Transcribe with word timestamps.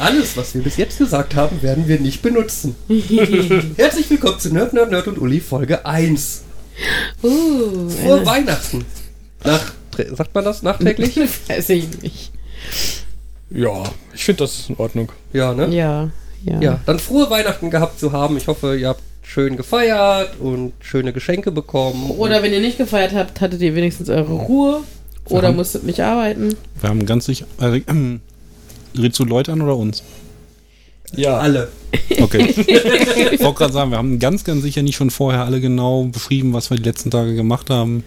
Alles, 0.00 0.34
was 0.34 0.54
wir 0.54 0.62
bis 0.62 0.78
jetzt 0.78 0.96
gesagt 0.96 1.34
haben, 1.34 1.60
werden 1.60 1.86
wir 1.86 2.00
nicht 2.00 2.22
benutzen. 2.22 2.74
Herzlich 3.76 4.08
willkommen 4.08 4.40
zu 4.40 4.48
Nerd, 4.50 4.72
Nerd, 4.72 4.90
Nerd 4.90 5.06
und 5.08 5.18
Uli 5.18 5.40
Folge 5.40 5.84
1. 5.84 6.42
Uh, 7.22 7.90
Frohe 7.90 8.24
Weihnachten. 8.24 8.86
Nach, 9.44 9.60
sagt 10.16 10.34
man 10.34 10.44
das 10.44 10.62
nachträglich? 10.62 11.16
Weiß 11.48 11.68
ich 11.68 12.00
nicht. 12.00 12.32
Ja, 13.50 13.82
ich 14.14 14.24
finde 14.24 14.44
das 14.44 14.70
in 14.70 14.76
Ordnung. 14.76 15.12
ja, 15.34 15.52
ne? 15.52 15.68
Ja, 15.68 16.08
ja. 16.44 16.60
Ja, 16.62 16.80
dann 16.86 16.98
frohe 16.98 17.28
Weihnachten 17.28 17.68
gehabt 17.68 18.00
zu 18.00 18.12
haben. 18.12 18.38
Ich 18.38 18.46
hoffe, 18.46 18.76
ihr 18.78 18.88
habt 18.88 19.02
schön 19.22 19.58
gefeiert 19.58 20.40
und 20.40 20.72
schöne 20.80 21.12
Geschenke 21.12 21.52
bekommen. 21.52 22.10
Oder 22.12 22.42
wenn 22.42 22.54
ihr 22.54 22.60
nicht 22.60 22.78
gefeiert 22.78 23.12
habt, 23.14 23.42
hattet 23.42 23.60
ihr 23.60 23.74
wenigstens 23.74 24.08
eure 24.08 24.32
Ruhe. 24.32 24.80
Oder 25.26 25.48
haben- 25.48 25.56
musstet 25.56 25.84
nicht 25.84 26.00
arbeiten. 26.00 26.56
Wir 26.80 26.88
haben 26.88 27.04
ganz 27.04 27.26
sicher. 27.26 27.44
Äh, 27.60 27.82
redest 28.96 29.18
du 29.18 29.24
Leute 29.24 29.52
an 29.52 29.62
oder 29.62 29.76
uns? 29.76 30.02
Ja, 31.12 31.38
alle. 31.38 31.68
Okay. 32.20 32.54
ich 32.56 33.40
wollte 33.40 33.58
gerade 33.58 33.72
sagen, 33.72 33.90
wir 33.90 33.98
haben 33.98 34.18
ganz, 34.18 34.44
ganz 34.44 34.62
sicher 34.62 34.82
nicht 34.82 34.96
schon 34.96 35.10
vorher 35.10 35.44
alle 35.44 35.60
genau 35.60 36.04
beschrieben, 36.04 36.52
was 36.52 36.70
wir 36.70 36.76
die 36.76 36.84
letzten 36.84 37.10
Tage 37.10 37.34
gemacht 37.34 37.70
haben. 37.70 38.04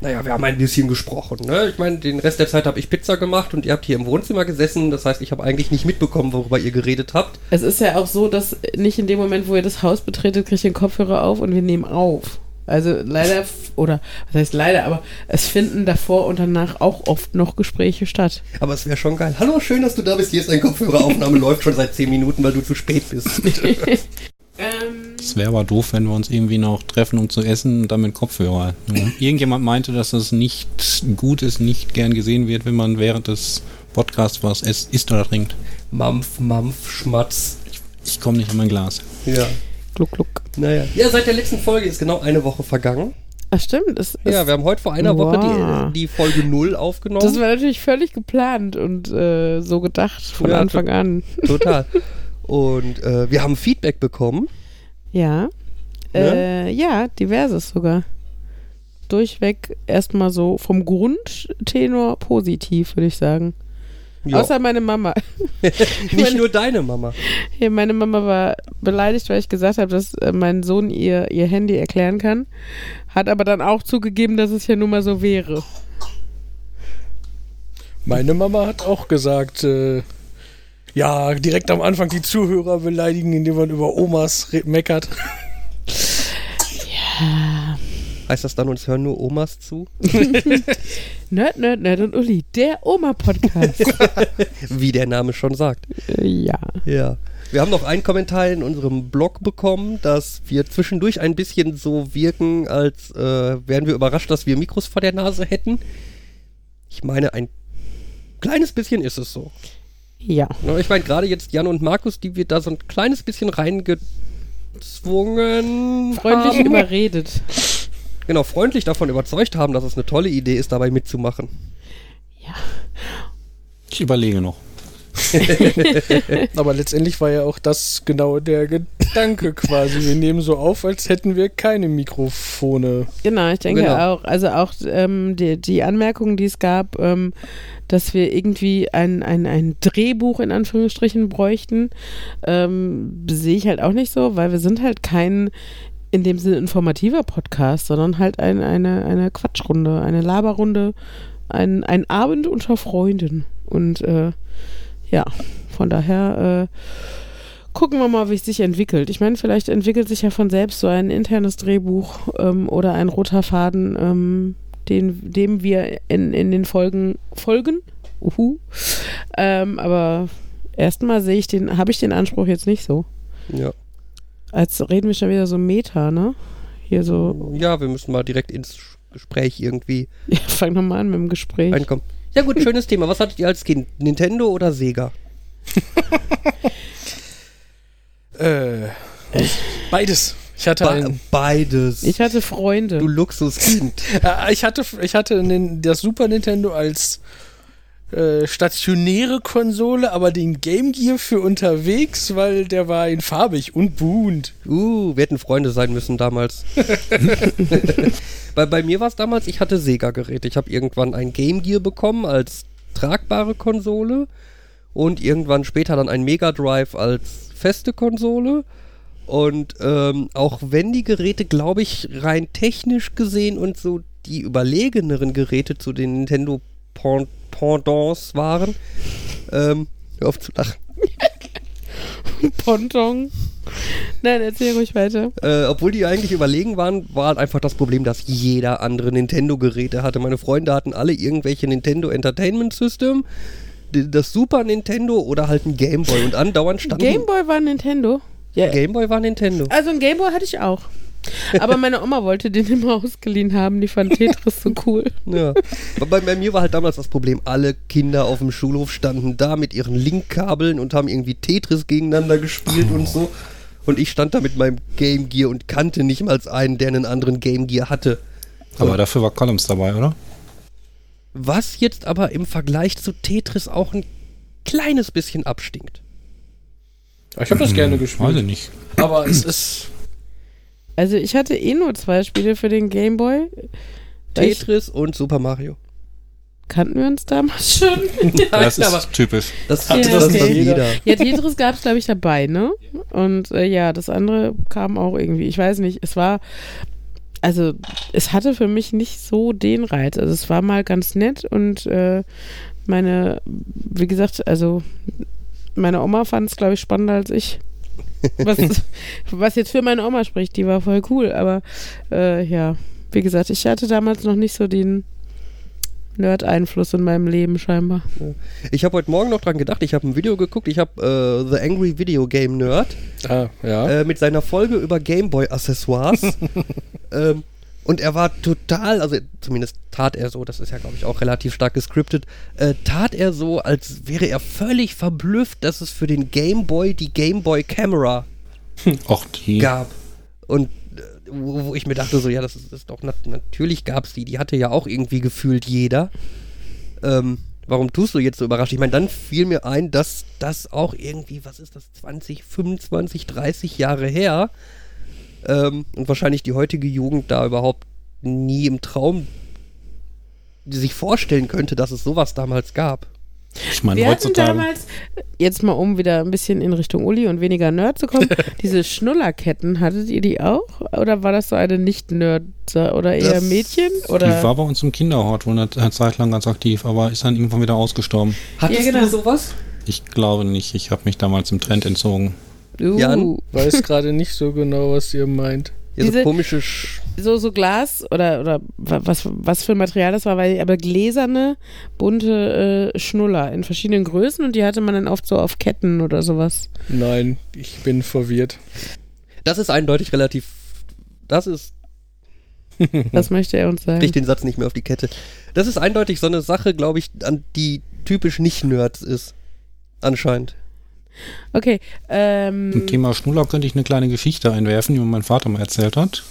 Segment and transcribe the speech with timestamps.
[0.00, 1.38] Naja, wir haben ein bisschen gesprochen.
[1.46, 1.70] Ne?
[1.70, 4.04] Ich meine, den Rest der Zeit habe ich Pizza gemacht und ihr habt hier im
[4.04, 4.90] Wohnzimmer gesessen.
[4.90, 7.38] Das heißt, ich habe eigentlich nicht mitbekommen, worüber ihr geredet habt.
[7.50, 10.46] Es ist ja auch so, dass nicht in dem Moment, wo ihr das Haus betretet,
[10.46, 12.38] kriegt ihr den Kopfhörer auf und wir nehmen auf.
[12.66, 14.00] Also leider, f- oder
[14.32, 18.42] was heißt leider, aber es finden davor und danach auch oft noch Gespräche statt.
[18.60, 19.36] Aber es wäre schon geil.
[19.38, 20.30] Hallo, schön, dass du da bist.
[20.32, 23.28] Hier ist dein Kopfhöreraufnahme, läuft schon seit 10 Minuten, weil du zu spät bist.
[23.44, 23.96] Ähm,
[25.18, 28.00] Es wäre aber doof, wenn wir uns irgendwie noch treffen, um zu essen und dann
[28.00, 28.74] mit Kopfhörer.
[29.18, 30.68] Irgendjemand meinte, dass es nicht
[31.16, 35.24] gut ist, nicht gern gesehen wird, wenn man während des Podcasts was es- isst oder
[35.24, 35.54] trinkt.
[35.90, 37.56] Mampf, Mampf, Schmatz.
[38.04, 39.00] Ich komme nicht an mein Glas.
[39.24, 39.46] Ja.
[39.96, 40.28] Gluck, gluck.
[40.56, 40.84] Naja.
[40.94, 43.12] Ja, seit der letzten Folge ist genau eine Woche vergangen.
[43.50, 45.92] Ach stimmt, es, Ja, wir haben heute vor einer Woche Wow.
[45.92, 47.20] die, die Folge 0 aufgenommen.
[47.24, 51.22] das war natürlich völlig geplant und äh, so gedacht von Ja, Anfang an.
[51.46, 51.84] Total.
[52.42, 54.48] Und äh, wir haben Feedback bekommen.
[55.10, 55.48] Ja.
[56.12, 56.34] Ne?
[56.66, 58.04] Äh, ja, diverses sogar.
[59.08, 63.54] Durchweg erstmal so vom Grundtenor positiv, würde ich sagen.
[64.26, 64.40] Ja.
[64.40, 65.14] Außer meine Mama.
[66.10, 67.12] Nicht nur deine Mama.
[67.52, 71.46] Hier, meine Mama war beleidigt, weil ich gesagt habe, dass äh, mein Sohn ihr, ihr
[71.46, 72.46] Handy erklären kann.
[73.08, 75.62] Hat aber dann auch zugegeben, dass es ja nun mal so wäre.
[78.04, 80.02] meine Mama hat auch gesagt, äh,
[80.94, 85.08] ja, direkt am Anfang die Zuhörer beleidigen, indem man über Omas meckert.
[88.28, 89.86] Heißt das dann, uns hören nur Omas zu?
[91.30, 93.80] Nerd, Nerd, Nerd und Uli, der Oma-Podcast.
[94.68, 95.86] Wie der Name schon sagt.
[96.20, 96.58] ja.
[96.84, 97.16] Ja.
[97.52, 102.12] Wir haben noch einen Kommentar in unserem Blog bekommen, dass wir zwischendurch ein bisschen so
[102.12, 103.20] wirken, als äh,
[103.68, 105.78] wären wir überrascht, dass wir Mikros vor der Nase hätten.
[106.90, 107.48] Ich meine, ein
[108.40, 109.52] kleines bisschen ist es so.
[110.18, 110.48] Ja.
[110.66, 113.48] Ja, Ich meine, gerade jetzt Jan und Markus, die wir da so ein kleines bisschen
[113.48, 116.66] reingezwungen Freundlich haben.
[116.66, 117.30] überredet.
[118.26, 121.48] Genau, freundlich davon überzeugt haben, dass es eine tolle Idee ist, dabei mitzumachen.
[122.40, 122.54] Ja.
[123.90, 124.56] Ich überlege noch.
[126.56, 130.00] Aber letztendlich war ja auch das genau der Gedanke quasi.
[130.06, 133.06] Wir nehmen so auf, als hätten wir keine Mikrofone.
[133.22, 133.96] Genau, ich denke Genau.
[134.14, 134.24] auch.
[134.24, 137.32] Also auch ähm, die, die Anmerkungen, die es gab, ähm,
[137.88, 141.90] dass wir irgendwie ein, ein, ein Drehbuch in Anführungsstrichen bräuchten,
[142.46, 145.50] ähm, sehe ich halt auch nicht so, weil wir sind halt kein
[146.16, 150.94] in dem Sinne informativer Podcast, sondern halt ein, eine, eine Quatschrunde, eine Laberrunde,
[151.48, 153.44] ein, ein Abend unter Freunden.
[153.66, 154.32] Und äh,
[155.10, 155.24] ja,
[155.68, 156.76] von daher äh,
[157.74, 159.10] gucken wir mal, wie es sich entwickelt.
[159.10, 163.10] Ich meine, vielleicht entwickelt sich ja von selbst so ein internes Drehbuch ähm, oder ein
[163.10, 164.54] roter Faden, ähm,
[164.88, 167.82] den, dem wir in, in den Folgen folgen.
[168.22, 168.56] Uhu.
[169.36, 170.30] Ähm, aber
[170.72, 173.04] erstmal sehe ich den, habe ich den Anspruch jetzt nicht so.
[173.52, 173.72] Ja.
[174.52, 176.34] Als reden wir schon wieder so Meta, ne?
[176.88, 178.76] Hier so, Ja, wir müssen mal direkt ins
[179.12, 181.72] Gespräch irgendwie ja, fang nochmal an mit dem Gespräch.
[181.72, 182.04] reinkommen.
[182.34, 183.08] Ja gut, schönes Thema.
[183.08, 183.88] Was hattet ihr als Kind?
[183.98, 185.10] Nintendo oder Sega?
[188.38, 188.88] Äh,
[189.90, 190.34] beides.
[190.58, 192.02] Ich hatte Be ein, beides.
[192.02, 192.98] Ich hatte Freunde.
[192.98, 193.94] du Luxuskind.
[194.22, 197.20] äh, ich hatte, ich hatte nin- das Super Nintendo als
[198.12, 203.96] äh, stationäre Konsole, aber den Game Gear für unterwegs, weil der war in farbig und
[203.96, 204.54] bunt.
[204.64, 206.64] Uh, wir hätten Freunde sein müssen damals.
[208.54, 210.46] bei, bei mir war es damals, ich hatte Sega-Geräte.
[210.46, 214.28] Ich habe irgendwann ein Game Gear bekommen als tragbare Konsole
[214.94, 218.64] und irgendwann später dann ein Mega Drive als feste Konsole.
[219.26, 225.32] Und ähm, auch wenn die Geräte, glaube ich, rein technisch gesehen und so die überlegeneren
[225.32, 226.60] Geräte zu den Nintendo
[227.50, 228.74] Pendants waren,
[229.52, 229.86] ähm,
[230.20, 230.74] hör auf zu lachen.
[232.64, 233.30] Ponton.
[234.22, 235.32] Nein, erzähl ruhig weiter.
[235.42, 240.02] Äh, obwohl die eigentlich überlegen waren, war halt einfach das Problem, dass jeder andere Nintendo-Geräte
[240.02, 240.18] hatte.
[240.18, 243.24] Meine Freunde hatten alle irgendwelche Nintendo Entertainment System,
[243.92, 247.04] das Super Nintendo oder halt ein Gameboy und andauernd standen.
[247.04, 248.20] Gameboy war Nintendo.
[248.54, 248.68] Ja.
[248.70, 249.66] Gameboy war Nintendo.
[249.68, 250.82] Also ein Gameboy hatte ich auch.
[251.60, 253.80] Aber meine Oma wollte den immer ausgeliehen haben.
[253.80, 255.04] Die fand Tetris so cool.
[255.26, 255.54] Ja.
[255.96, 259.36] Aber bei, bei mir war halt damals das Problem, alle Kinder auf dem Schulhof standen
[259.36, 263.30] da mit ihren Linkkabeln und haben irgendwie Tetris gegeneinander gespielt und so.
[263.86, 267.06] Und ich stand da mit meinem Game Gear und kannte nicht mal einen, der einen
[267.06, 268.18] anderen Game Gear hatte.
[268.78, 270.14] Aber dafür war Columns dabei, oder?
[271.32, 274.04] Was jetzt aber im Vergleich zu Tetris auch ein
[274.64, 276.02] kleines bisschen abstinkt.
[277.40, 278.36] Ich habe das gerne Weiß gespielt.
[278.36, 278.70] ich nicht.
[278.96, 279.88] Aber es ist.
[280.96, 283.48] Also ich hatte eh nur zwei Spiele für den Gameboy.
[284.38, 285.76] Ich, Tetris und Super Mario.
[286.68, 288.00] kannten wir uns damals schon?
[288.50, 289.52] Das ist typisch.
[289.68, 290.52] Das, Hatte das hat okay.
[290.52, 290.86] jeder?
[291.04, 292.72] Ja, Tetris gab es, glaube ich, dabei, ne?
[293.10, 295.44] Und äh, ja, das andere kam auch irgendwie.
[295.46, 296.40] Ich weiß nicht, es war.
[297.42, 297.74] Also,
[298.12, 300.18] es hatte für mich nicht so den Reiz.
[300.18, 302.24] Also, es war mal ganz nett und äh,
[302.86, 304.82] meine, wie gesagt, also,
[305.74, 307.58] meine Oma fand es, glaube ich, spannender als ich.
[308.38, 308.58] Was,
[309.30, 311.62] was jetzt für meine Oma spricht, die war voll cool, aber
[312.10, 312.76] äh, ja,
[313.12, 315.04] wie gesagt, ich hatte damals noch nicht so den
[316.18, 318.02] Nerd-Einfluss in meinem Leben scheinbar.
[318.70, 321.50] Ich habe heute Morgen noch dran gedacht, ich habe ein Video geguckt, ich habe äh,
[321.54, 322.88] The Angry Video Game Nerd
[323.28, 323.88] Ah, ja.
[324.00, 326.22] äh, mit seiner Folge über Gameboy-Accessoires.
[327.12, 327.42] ähm,
[327.86, 331.20] und er war total, also zumindest tat er so, das ist ja glaube ich auch
[331.20, 336.08] relativ stark gescriptet, äh, tat er so, als wäre er völlig verblüfft, dass es für
[336.08, 338.24] den Gameboy die Gameboy Camera
[339.08, 339.58] Och, die.
[339.58, 339.88] gab.
[340.48, 343.24] Und äh, wo, wo ich mir dachte, so, ja, das ist, das ist doch, nat
[343.24, 346.10] natürlich gab es die, die hatte ja auch irgendwie gefühlt jeder.
[347.04, 347.38] Ähm,
[347.68, 348.72] warum tust du jetzt so überrascht?
[348.72, 353.26] Ich meine, dann fiel mir ein, dass das auch irgendwie, was ist das, 20, 25,
[353.26, 354.50] 30 Jahre her
[355.48, 357.84] ähm, und wahrscheinlich die heutige Jugend da überhaupt
[358.22, 359.26] nie im Traum
[360.68, 363.06] sich vorstellen könnte, dass es sowas damals gab.
[363.72, 364.48] Ich meine, Wir hatten heutzutage.
[364.48, 364.86] damals,
[365.38, 368.28] jetzt mal um wieder ein bisschen in Richtung Uli und weniger Nerd zu kommen,
[368.62, 370.66] diese Schnullerketten, hattet ihr die auch?
[370.92, 372.42] Oder war das so eine Nicht-Nerd
[372.74, 373.90] oder eher Das- Mädchen?
[374.06, 374.42] Die Oder?
[374.42, 377.34] war bei uns im Kinderhort wohl eine eine Zeit lang ganz aktiv, aber ist dann
[377.36, 378.34] irgendwann wieder ausgestorben.
[378.58, 379.04] Hattest Ja, genau.
[379.04, 379.54] du sowas?
[379.86, 380.74] Ich glaube nicht.
[380.74, 382.34] Ich habe mich damals im Trend entzogen.
[382.80, 383.38] Uh, Jan?
[383.52, 385.72] Weiß gerade nicht so genau, was ihr meint.
[385.96, 389.78] Ja, so Diese- komische Sch so, so Glas oder, oder wa- was, was für ein
[389.78, 391.56] Material das war, weil aber gläserne,
[391.96, 396.02] bunte äh, Schnuller in verschiedenen Größen und die hatte man dann oft so auf Ketten
[396.02, 396.68] oder sowas.
[396.90, 398.58] Nein, ich bin verwirrt.
[399.44, 400.46] Das ist eindeutig relativ.
[401.26, 401.72] Das ist
[403.12, 404.00] Das möchte er uns sagen.
[404.00, 405.08] krieg den Satz nicht mehr auf die Kette.
[405.54, 409.34] Das ist eindeutig so eine Sache, glaube ich, an die typisch nicht Nerds ist.
[410.02, 410.54] Anscheinend.
[411.52, 411.80] Okay.
[412.08, 415.60] Ähm, Zum Thema Schnuller könnte ich eine kleine Geschichte einwerfen, die mir mein Vater mal
[415.60, 416.22] erzählt hat,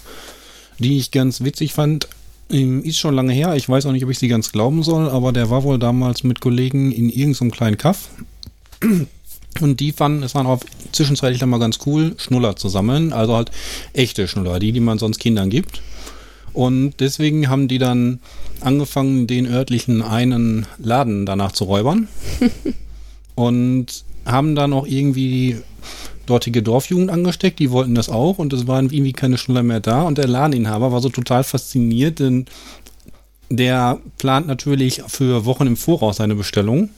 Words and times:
die 0.79 0.97
ich 0.97 1.11
ganz 1.11 1.43
witzig 1.43 1.73
fand. 1.73 2.07
Ähm, 2.51 2.83
Ist 2.83 2.99
schon 2.99 3.15
lange 3.15 3.33
her, 3.33 3.55
ich 3.55 3.67
weiß 3.67 3.85
auch 3.85 3.91
nicht, 3.91 4.03
ob 4.03 4.11
ich 4.11 4.19
sie 4.19 4.27
ganz 4.27 4.51
glauben 4.51 4.83
soll, 4.83 5.09
aber 5.09 5.31
der 5.31 5.49
war 5.49 5.63
wohl 5.63 5.79
damals 5.79 6.23
mit 6.23 6.41
Kollegen 6.41 6.91
in 6.91 7.09
irgendeinem 7.09 7.51
kleinen 7.51 7.77
Kaff. 7.77 8.09
Und 9.61 9.79
die 9.79 9.91
fanden 9.91 10.23
es 10.23 10.33
dann 10.33 10.47
auch 10.47 10.61
zwischenzeitlich 10.91 11.39
dann 11.39 11.49
mal 11.49 11.59
ganz 11.59 11.79
cool, 11.85 12.15
Schnuller 12.17 12.55
zu 12.55 12.67
sammeln. 12.69 13.13
Also 13.13 13.35
halt 13.35 13.51
echte 13.93 14.27
Schnuller, 14.27 14.59
die, 14.59 14.71
die 14.71 14.79
man 14.79 14.99
sonst 14.99 15.19
Kindern 15.19 15.49
gibt. 15.49 15.81
Und 16.53 16.93
deswegen 16.99 17.49
haben 17.49 17.67
die 17.67 17.79
dann 17.79 18.19
angefangen, 18.61 19.27
den 19.27 19.45
örtlichen 19.45 20.01
einen 20.01 20.65
Laden 20.77 21.25
danach 21.25 21.51
zu 21.51 21.65
räubern. 21.65 22.07
und 23.35 24.05
haben 24.25 24.55
dann 24.55 24.73
auch 24.73 24.87
irgendwie 24.87 25.29
die 25.29 25.57
dortige 26.25 26.63
Dorfjugend 26.63 27.11
angesteckt, 27.11 27.59
die 27.59 27.71
wollten 27.71 27.95
das 27.95 28.09
auch 28.09 28.39
und 28.39 28.51
es 28.53 28.67
waren 28.67 28.89
irgendwie 28.89 29.13
keine 29.13 29.37
Schnuller 29.37 29.63
mehr 29.63 29.79
da 29.79 30.03
und 30.03 30.17
der 30.17 30.27
Ladeninhaber 30.27 30.91
war 30.91 31.01
so 31.01 31.09
total 31.09 31.43
fasziniert, 31.43 32.19
denn 32.19 32.45
der 33.49 33.99
plant 34.17 34.47
natürlich 34.47 35.03
für 35.07 35.45
Wochen 35.45 35.67
im 35.67 35.77
Voraus 35.77 36.17
seine 36.17 36.35
Bestellung 36.35 36.89